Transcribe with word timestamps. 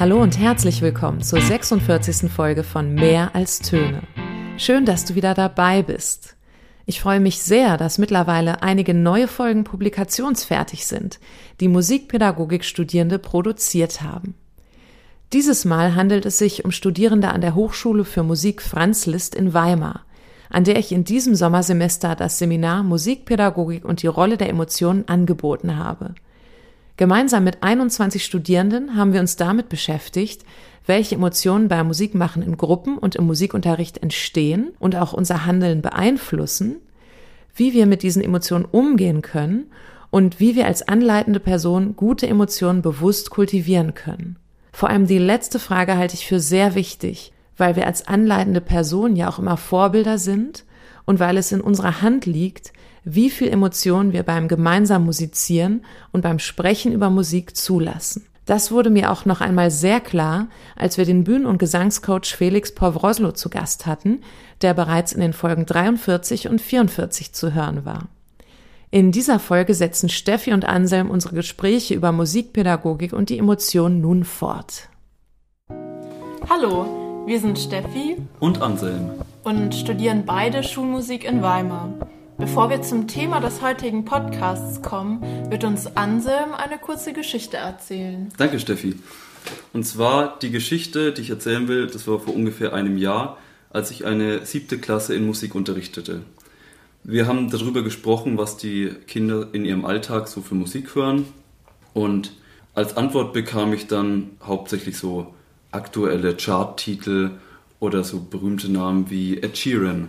Hallo 0.00 0.22
und 0.22 0.38
herzlich 0.38 0.80
willkommen 0.80 1.20
zur 1.20 1.42
46. 1.42 2.32
Folge 2.32 2.64
von 2.64 2.94
Mehr 2.94 3.34
als 3.34 3.58
Töne. 3.58 4.00
Schön, 4.56 4.86
dass 4.86 5.04
du 5.04 5.14
wieder 5.14 5.34
dabei 5.34 5.82
bist. 5.82 6.36
Ich 6.86 7.02
freue 7.02 7.20
mich 7.20 7.42
sehr, 7.42 7.76
dass 7.76 7.98
mittlerweile 7.98 8.62
einige 8.62 8.94
neue 8.94 9.28
Folgen 9.28 9.62
publikationsfertig 9.62 10.86
sind, 10.86 11.20
die 11.60 11.68
Musikpädagogik-Studierende 11.68 13.18
produziert 13.18 14.00
haben. 14.00 14.36
Dieses 15.34 15.66
Mal 15.66 15.94
handelt 15.94 16.24
es 16.24 16.38
sich 16.38 16.64
um 16.64 16.70
Studierende 16.70 17.28
an 17.28 17.42
der 17.42 17.54
Hochschule 17.54 18.06
für 18.06 18.22
Musik 18.22 18.62
Franz 18.62 19.04
Liszt 19.04 19.34
in 19.34 19.52
Weimar, 19.52 20.06
an 20.48 20.64
der 20.64 20.78
ich 20.78 20.92
in 20.92 21.04
diesem 21.04 21.34
Sommersemester 21.34 22.16
das 22.16 22.38
Seminar 22.38 22.84
Musikpädagogik 22.84 23.84
und 23.84 24.02
die 24.02 24.06
Rolle 24.06 24.38
der 24.38 24.48
Emotionen 24.48 25.06
angeboten 25.08 25.76
habe– 25.76 26.14
Gemeinsam 27.00 27.44
mit 27.44 27.62
21 27.62 28.22
Studierenden 28.22 28.94
haben 28.94 29.14
wir 29.14 29.20
uns 29.20 29.36
damit 29.36 29.70
beschäftigt, 29.70 30.44
welche 30.84 31.14
Emotionen 31.14 31.66
beim 31.66 31.86
Musikmachen 31.86 32.42
in 32.42 32.58
Gruppen 32.58 32.98
und 32.98 33.16
im 33.16 33.24
Musikunterricht 33.24 34.02
entstehen 34.02 34.72
und 34.78 34.94
auch 34.94 35.14
unser 35.14 35.46
Handeln 35.46 35.80
beeinflussen, 35.80 36.76
wie 37.54 37.72
wir 37.72 37.86
mit 37.86 38.02
diesen 38.02 38.22
Emotionen 38.22 38.66
umgehen 38.66 39.22
können 39.22 39.72
und 40.10 40.40
wie 40.40 40.54
wir 40.56 40.66
als 40.66 40.86
anleitende 40.86 41.40
Person 41.40 41.96
gute 41.96 42.26
Emotionen 42.26 42.82
bewusst 42.82 43.30
kultivieren 43.30 43.94
können. 43.94 44.36
Vor 44.70 44.90
allem 44.90 45.06
die 45.06 45.16
letzte 45.16 45.58
Frage 45.58 45.96
halte 45.96 46.12
ich 46.12 46.26
für 46.26 46.38
sehr 46.38 46.74
wichtig, 46.74 47.32
weil 47.56 47.76
wir 47.76 47.86
als 47.86 48.08
anleitende 48.08 48.60
Person 48.60 49.16
ja 49.16 49.30
auch 49.30 49.38
immer 49.38 49.56
Vorbilder 49.56 50.18
sind 50.18 50.66
und 51.04 51.20
weil 51.20 51.36
es 51.36 51.52
in 51.52 51.60
unserer 51.60 52.02
Hand 52.02 52.26
liegt, 52.26 52.72
wie 53.04 53.30
viel 53.30 53.48
Emotionen 53.48 54.12
wir 54.12 54.22
beim 54.22 54.48
gemeinsamen 54.48 55.06
Musizieren 55.06 55.84
und 56.12 56.22
beim 56.22 56.38
Sprechen 56.38 56.92
über 56.92 57.10
Musik 57.10 57.56
zulassen. 57.56 58.26
Das 58.46 58.72
wurde 58.72 58.90
mir 58.90 59.12
auch 59.12 59.26
noch 59.26 59.40
einmal 59.40 59.70
sehr 59.70 60.00
klar, 60.00 60.48
als 60.74 60.98
wir 60.98 61.04
den 61.04 61.24
Bühnen- 61.24 61.46
und 61.46 61.58
Gesangscoach 61.58 62.34
Felix 62.34 62.74
Povroslo 62.74 63.32
zu 63.32 63.48
Gast 63.48 63.86
hatten, 63.86 64.22
der 64.60 64.74
bereits 64.74 65.12
in 65.12 65.20
den 65.20 65.32
Folgen 65.32 65.66
43 65.66 66.48
und 66.48 66.60
44 66.60 67.32
zu 67.32 67.54
hören 67.54 67.84
war. 67.84 68.08
In 68.90 69.12
dieser 69.12 69.38
Folge 69.38 69.72
setzen 69.72 70.08
Steffi 70.08 70.52
und 70.52 70.64
Anselm 70.64 71.10
unsere 71.10 71.36
Gespräche 71.36 71.94
über 71.94 72.10
Musikpädagogik 72.10 73.12
und 73.12 73.28
die 73.28 73.38
Emotionen 73.38 74.00
nun 74.00 74.24
fort. 74.24 74.88
Hallo, 76.48 77.24
wir 77.26 77.38
sind 77.38 77.56
Steffi 77.56 78.16
und 78.40 78.60
Anselm 78.60 79.12
und 79.44 79.74
studieren 79.74 80.24
beide 80.26 80.62
Schulmusik 80.62 81.24
in 81.24 81.42
Weimar. 81.42 81.94
Bevor 82.38 82.70
wir 82.70 82.82
zum 82.82 83.06
Thema 83.06 83.40
des 83.40 83.60
heutigen 83.60 84.04
Podcasts 84.04 84.82
kommen, 84.82 85.20
wird 85.50 85.64
uns 85.64 85.96
Anselm 85.96 86.54
eine 86.54 86.78
kurze 86.78 87.12
Geschichte 87.12 87.56
erzählen. 87.58 88.30
Danke, 88.38 88.58
Steffi. 88.58 88.96
Und 89.72 89.84
zwar 89.84 90.38
die 90.38 90.50
Geschichte, 90.50 91.12
die 91.12 91.22
ich 91.22 91.30
erzählen 91.30 91.68
will, 91.68 91.86
das 91.86 92.06
war 92.06 92.20
vor 92.20 92.34
ungefähr 92.34 92.72
einem 92.72 92.96
Jahr, 92.96 93.38
als 93.70 93.90
ich 93.90 94.04
eine 94.04 94.44
siebte 94.46 94.78
Klasse 94.78 95.14
in 95.14 95.26
Musik 95.26 95.54
unterrichtete. 95.54 96.22
Wir 97.04 97.26
haben 97.26 97.50
darüber 97.50 97.82
gesprochen, 97.82 98.36
was 98.36 98.56
die 98.56 98.90
Kinder 99.06 99.48
in 99.52 99.64
ihrem 99.64 99.84
Alltag 99.84 100.28
so 100.28 100.42
für 100.42 100.54
Musik 100.54 100.94
hören. 100.94 101.26
Und 101.94 102.32
als 102.74 102.96
Antwort 102.96 103.32
bekam 103.32 103.72
ich 103.72 103.86
dann 103.86 104.30
hauptsächlich 104.42 104.98
so 104.98 105.34
aktuelle 105.72 106.36
Charttitel 106.36 107.32
oder 107.80 108.04
so 108.04 108.20
berühmte 108.20 108.70
Namen 108.70 109.10
wie 109.10 109.38
Ed 109.38 109.56
Sheeran. 109.56 110.08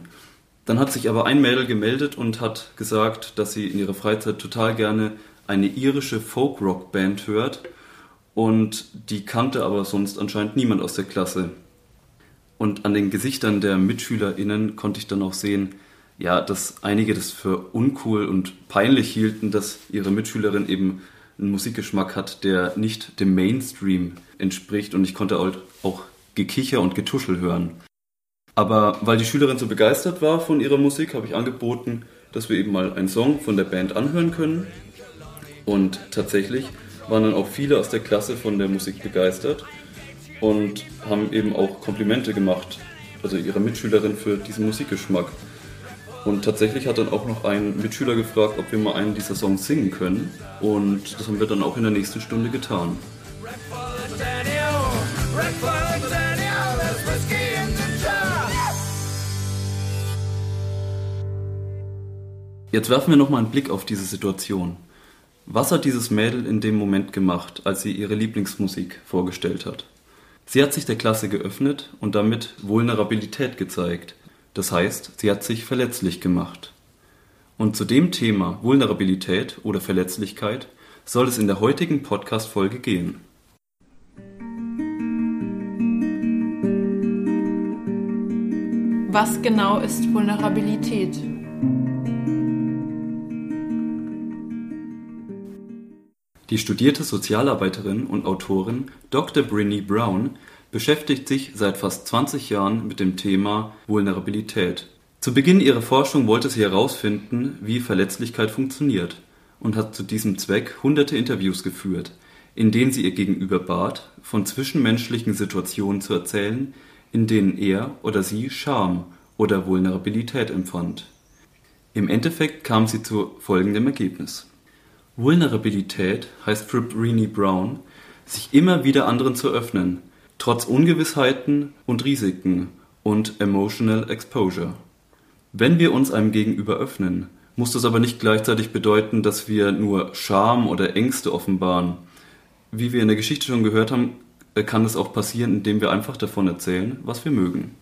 Dann 0.65 0.77
hat 0.77 0.91
sich 0.91 1.09
aber 1.09 1.25
ein 1.25 1.41
Mädel 1.41 1.65
gemeldet 1.65 2.17
und 2.17 2.39
hat 2.39 2.71
gesagt, 2.75 3.39
dass 3.39 3.53
sie 3.53 3.67
in 3.67 3.79
ihrer 3.79 3.95
Freizeit 3.95 4.37
total 4.39 4.75
gerne 4.75 5.13
eine 5.47 5.67
irische 5.67 6.19
Folk-Rock-Band 6.19 7.25
hört 7.27 7.63
und 8.35 8.85
die 9.09 9.25
kannte 9.25 9.65
aber 9.65 9.83
sonst 9.85 10.19
anscheinend 10.19 10.55
niemand 10.55 10.81
aus 10.81 10.93
der 10.93 11.05
Klasse. 11.05 11.49
Und 12.57 12.85
an 12.85 12.93
den 12.93 13.09
Gesichtern 13.09 13.59
der 13.59 13.77
MitschülerInnen 13.77 14.75
konnte 14.75 14.99
ich 14.99 15.07
dann 15.07 15.23
auch 15.23 15.33
sehen, 15.33 15.75
ja, 16.19 16.39
dass 16.39 16.83
einige 16.83 17.15
das 17.15 17.31
für 17.31 17.57
uncool 17.57 18.25
und 18.25 18.67
peinlich 18.67 19.11
hielten, 19.11 19.49
dass 19.49 19.79
ihre 19.89 20.11
Mitschülerin 20.11 20.69
eben 20.69 21.01
einen 21.39 21.49
Musikgeschmack 21.49 22.15
hat, 22.15 22.43
der 22.43 22.73
nicht 22.77 23.19
dem 23.19 23.33
Mainstream 23.33 24.13
entspricht 24.37 24.93
und 24.93 25.03
ich 25.03 25.15
konnte 25.15 25.39
auch 25.39 26.03
Gekicher 26.35 26.81
und 26.81 26.95
Getuschel 26.95 27.39
hören. 27.39 27.71
Aber 28.55 28.97
weil 29.01 29.17
die 29.17 29.25
Schülerin 29.25 29.57
so 29.57 29.67
begeistert 29.67 30.21
war 30.21 30.39
von 30.39 30.59
ihrer 30.59 30.77
Musik, 30.77 31.13
habe 31.13 31.27
ich 31.27 31.35
angeboten, 31.35 32.03
dass 32.31 32.49
wir 32.49 32.57
eben 32.57 32.71
mal 32.71 32.93
einen 32.93 33.07
Song 33.07 33.39
von 33.39 33.57
der 33.57 33.63
Band 33.63 33.95
anhören 33.95 34.31
können. 34.31 34.67
Und 35.65 35.99
tatsächlich 36.11 36.67
waren 37.07 37.23
dann 37.23 37.33
auch 37.33 37.47
viele 37.47 37.77
aus 37.77 37.89
der 37.89 37.99
Klasse 37.99 38.35
von 38.35 38.57
der 38.57 38.67
Musik 38.67 39.01
begeistert 39.03 39.65
und 40.39 40.85
haben 41.07 41.31
eben 41.33 41.55
auch 41.55 41.81
Komplimente 41.81 42.33
gemacht, 42.33 42.79
also 43.23 43.37
ihrer 43.37 43.59
Mitschülerin 43.59 44.15
für 44.17 44.37
diesen 44.37 44.65
Musikgeschmack. 44.65 45.27
Und 46.25 46.45
tatsächlich 46.45 46.87
hat 46.87 46.97
dann 46.97 47.09
auch 47.09 47.25
noch 47.27 47.45
ein 47.45 47.77
Mitschüler 47.77 48.15
gefragt, 48.15 48.59
ob 48.59 48.71
wir 48.71 48.77
mal 48.77 48.93
einen 48.93 49.15
dieser 49.15 49.35
Songs 49.35 49.65
singen 49.65 49.89
können. 49.89 50.31
Und 50.59 51.19
das 51.19 51.27
haben 51.27 51.39
wir 51.39 51.47
dann 51.47 51.63
auch 51.63 51.77
in 51.77 51.83
der 51.83 51.91
nächsten 51.91 52.21
Stunde 52.21 52.49
getan. 52.49 52.97
Jetzt 62.71 62.89
werfen 62.89 63.11
wir 63.11 63.17
nochmal 63.17 63.41
einen 63.41 63.51
Blick 63.51 63.69
auf 63.69 63.83
diese 63.85 64.05
Situation. 64.05 64.77
Was 65.45 65.73
hat 65.73 65.83
dieses 65.83 66.09
Mädel 66.09 66.45
in 66.45 66.61
dem 66.61 66.75
Moment 66.77 67.11
gemacht, 67.11 67.63
als 67.65 67.81
sie 67.81 67.91
ihre 67.91 68.15
Lieblingsmusik 68.15 69.01
vorgestellt 69.05 69.65
hat? 69.65 69.85
Sie 70.45 70.63
hat 70.63 70.73
sich 70.73 70.85
der 70.85 70.95
Klasse 70.95 71.27
geöffnet 71.27 71.89
und 71.99 72.15
damit 72.15 72.53
Vulnerabilität 72.61 73.57
gezeigt. 73.57 74.15
Das 74.53 74.71
heißt, 74.71 75.19
sie 75.19 75.29
hat 75.29 75.43
sich 75.43 75.65
verletzlich 75.65 76.21
gemacht. 76.21 76.71
Und 77.57 77.75
zu 77.75 77.83
dem 77.83 78.11
Thema 78.11 78.59
Vulnerabilität 78.61 79.57
oder 79.63 79.81
Verletzlichkeit 79.81 80.69
soll 81.03 81.27
es 81.27 81.37
in 81.37 81.47
der 81.47 81.59
heutigen 81.59 82.03
Podcast-Folge 82.03 82.79
gehen. 82.79 83.19
Was 89.09 89.41
genau 89.41 89.79
ist 89.79 90.13
Vulnerabilität? 90.13 91.30
Die 96.51 96.57
studierte 96.57 97.05
Sozialarbeiterin 97.05 98.05
und 98.05 98.25
Autorin 98.25 98.91
Dr. 99.09 99.41
Brinny 99.41 99.79
Brown 99.79 100.31
beschäftigt 100.69 101.29
sich 101.29 101.53
seit 101.55 101.77
fast 101.77 102.07
20 102.07 102.49
Jahren 102.49 102.87
mit 102.89 102.99
dem 102.99 103.15
Thema 103.15 103.73
Vulnerabilität. 103.87 104.87
Zu 105.21 105.33
Beginn 105.33 105.61
ihrer 105.61 105.81
Forschung 105.81 106.27
wollte 106.27 106.49
sie 106.49 106.61
herausfinden, 106.61 107.57
wie 107.61 107.79
Verletzlichkeit 107.79 108.51
funktioniert 108.51 109.21
und 109.61 109.77
hat 109.77 109.95
zu 109.95 110.03
diesem 110.03 110.37
Zweck 110.37 110.75
hunderte 110.83 111.15
Interviews 111.15 111.63
geführt, 111.63 112.11
in 112.53 112.71
denen 112.71 112.91
sie 112.91 113.05
ihr 113.05 113.11
Gegenüber 113.11 113.59
bat, 113.59 114.09
von 114.21 114.45
zwischenmenschlichen 114.45 115.33
Situationen 115.33 116.01
zu 116.01 116.13
erzählen, 116.13 116.73
in 117.13 117.27
denen 117.27 117.57
er 117.57 117.95
oder 118.03 118.23
sie 118.23 118.49
Scham 118.49 119.05
oder 119.37 119.67
Vulnerabilität 119.67 120.49
empfand. 120.49 121.05
Im 121.93 122.09
Endeffekt 122.09 122.65
kam 122.65 122.87
sie 122.87 123.03
zu 123.03 123.37
folgendem 123.39 123.87
Ergebnis 123.87 124.50
Vulnerabilität 125.17 126.29
heißt 126.45 126.69
für 126.69 126.79
Brené 126.79 127.27
Brown, 127.27 127.79
sich 128.25 128.53
immer 128.53 128.83
wieder 128.83 129.07
anderen 129.07 129.35
zu 129.35 129.49
öffnen, 129.49 130.01
trotz 130.37 130.65
Ungewissheiten 130.65 131.73
und 131.85 132.05
Risiken 132.05 132.69
und 133.03 133.39
Emotional 133.39 134.09
Exposure. 134.09 134.73
Wenn 135.53 135.79
wir 135.79 135.93
uns 135.93 136.11
einem 136.11 136.31
Gegenüber 136.31 136.77
öffnen, 136.77 137.27
muss 137.57 137.73
das 137.73 137.83
aber 137.83 137.99
nicht 137.99 138.19
gleichzeitig 138.19 138.71
bedeuten, 138.71 139.21
dass 139.21 139.49
wir 139.49 139.73
nur 139.73 140.15
Scham 140.15 140.67
oder 140.67 140.95
Ängste 140.95 141.33
offenbaren. 141.33 141.97
Wie 142.71 142.93
wir 142.93 143.01
in 143.01 143.09
der 143.09 143.17
Geschichte 143.17 143.47
schon 143.47 143.63
gehört 143.63 143.91
haben, 143.91 144.13
kann 144.65 144.85
es 144.85 144.95
auch 144.95 145.11
passieren, 145.11 145.55
indem 145.55 145.81
wir 145.81 145.91
einfach 145.91 146.15
davon 146.15 146.47
erzählen, 146.47 146.99
was 147.03 147.25
wir 147.25 147.31
mögen. 147.33 147.75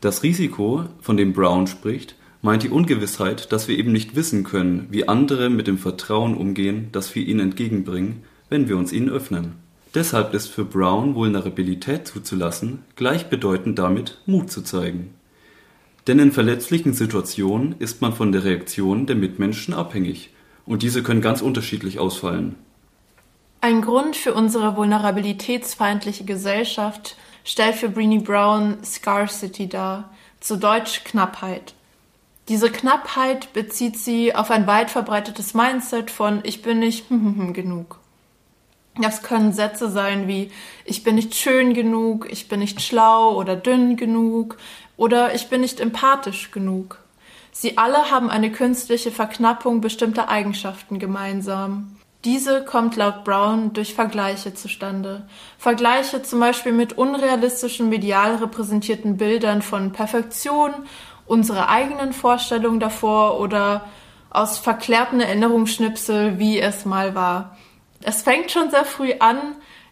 Das 0.00 0.24
Risiko, 0.24 0.86
von 1.00 1.16
dem 1.16 1.32
Brown 1.32 1.68
spricht, 1.68 2.16
meint 2.42 2.64
die 2.64 2.70
Ungewissheit, 2.70 3.52
dass 3.52 3.68
wir 3.68 3.78
eben 3.78 3.92
nicht 3.92 4.16
wissen 4.16 4.44
können, 4.44 4.88
wie 4.90 5.08
andere 5.08 5.48
mit 5.48 5.68
dem 5.68 5.78
Vertrauen 5.78 6.36
umgehen, 6.36 6.88
das 6.92 7.14
wir 7.14 7.26
ihnen 7.26 7.40
entgegenbringen, 7.40 8.24
wenn 8.50 8.68
wir 8.68 8.76
uns 8.76 8.92
ihnen 8.92 9.08
öffnen. 9.08 9.54
Deshalb 9.94 10.34
ist 10.34 10.48
für 10.48 10.64
Brown 10.64 11.14
Vulnerabilität 11.14 12.06
zuzulassen 12.06 12.84
gleichbedeutend 12.96 13.78
damit, 13.78 14.18
Mut 14.26 14.50
zu 14.50 14.62
zeigen. 14.62 15.14
Denn 16.06 16.18
in 16.18 16.32
verletzlichen 16.32 16.94
Situationen 16.94 17.76
ist 17.78 18.00
man 18.00 18.12
von 18.12 18.32
der 18.32 18.44
Reaktion 18.44 19.06
der 19.06 19.16
Mitmenschen 19.16 19.72
abhängig 19.72 20.30
und 20.66 20.82
diese 20.82 21.02
können 21.02 21.20
ganz 21.20 21.42
unterschiedlich 21.42 21.98
ausfallen. 21.98 22.56
Ein 23.60 23.82
Grund 23.82 24.16
für 24.16 24.34
unsere 24.34 24.76
vulnerabilitätsfeindliche 24.76 26.24
Gesellschaft 26.24 27.16
stellt 27.44 27.76
für 27.76 27.86
Brené 27.86 28.24
Brown 28.24 28.78
Scarcity 28.84 29.68
dar, 29.68 30.10
zu 30.40 30.56
Deutsch 30.56 31.04
Knappheit. 31.04 31.74
Diese 32.48 32.70
Knappheit 32.70 33.52
bezieht 33.52 33.98
sie 33.98 34.34
auf 34.34 34.50
ein 34.50 34.66
weit 34.66 34.90
verbreitetes 34.90 35.54
Mindset 35.54 36.10
von 36.10 36.40
ich 36.42 36.62
bin 36.62 36.80
nicht 36.80 37.08
genug. 37.08 37.98
Das 39.00 39.22
können 39.22 39.52
Sätze 39.52 39.90
sein 39.90 40.28
wie 40.28 40.50
ich 40.84 41.02
bin 41.02 41.14
nicht 41.14 41.34
schön 41.34 41.72
genug, 41.72 42.30
ich 42.30 42.48
bin 42.48 42.60
nicht 42.60 42.82
schlau 42.82 43.36
oder 43.36 43.56
dünn 43.56 43.96
genug 43.96 44.58
oder 44.96 45.34
ich 45.34 45.48
bin 45.48 45.62
nicht 45.62 45.80
empathisch 45.80 46.50
genug. 46.50 46.98
Sie 47.52 47.78
alle 47.78 48.10
haben 48.10 48.28
eine 48.28 48.50
künstliche 48.50 49.10
Verknappung 49.10 49.80
bestimmter 49.80 50.28
Eigenschaften 50.28 50.98
gemeinsam. 50.98 51.96
Diese 52.24 52.64
kommt 52.64 52.96
laut 52.96 53.24
Brown 53.24 53.72
durch 53.72 53.94
Vergleiche 53.94 54.54
zustande. 54.54 55.26
Vergleiche 55.58 56.22
zum 56.22 56.38
Beispiel 56.38 56.72
mit 56.72 56.96
unrealistischen 56.96 57.88
medial 57.88 58.36
repräsentierten 58.36 59.16
Bildern 59.16 59.60
von 59.60 59.92
Perfektion, 59.92 60.72
unsere 61.26 61.68
eigenen 61.68 62.12
Vorstellungen 62.12 62.80
davor 62.80 63.40
oder 63.40 63.86
aus 64.30 64.58
verklärten 64.58 65.20
Erinnerungsschnipsel, 65.20 66.38
wie 66.38 66.58
es 66.58 66.84
mal 66.84 67.14
war. 67.14 67.56
Es 68.02 68.22
fängt 68.22 68.50
schon 68.50 68.70
sehr 68.70 68.84
früh 68.84 69.12
an. 69.18 69.38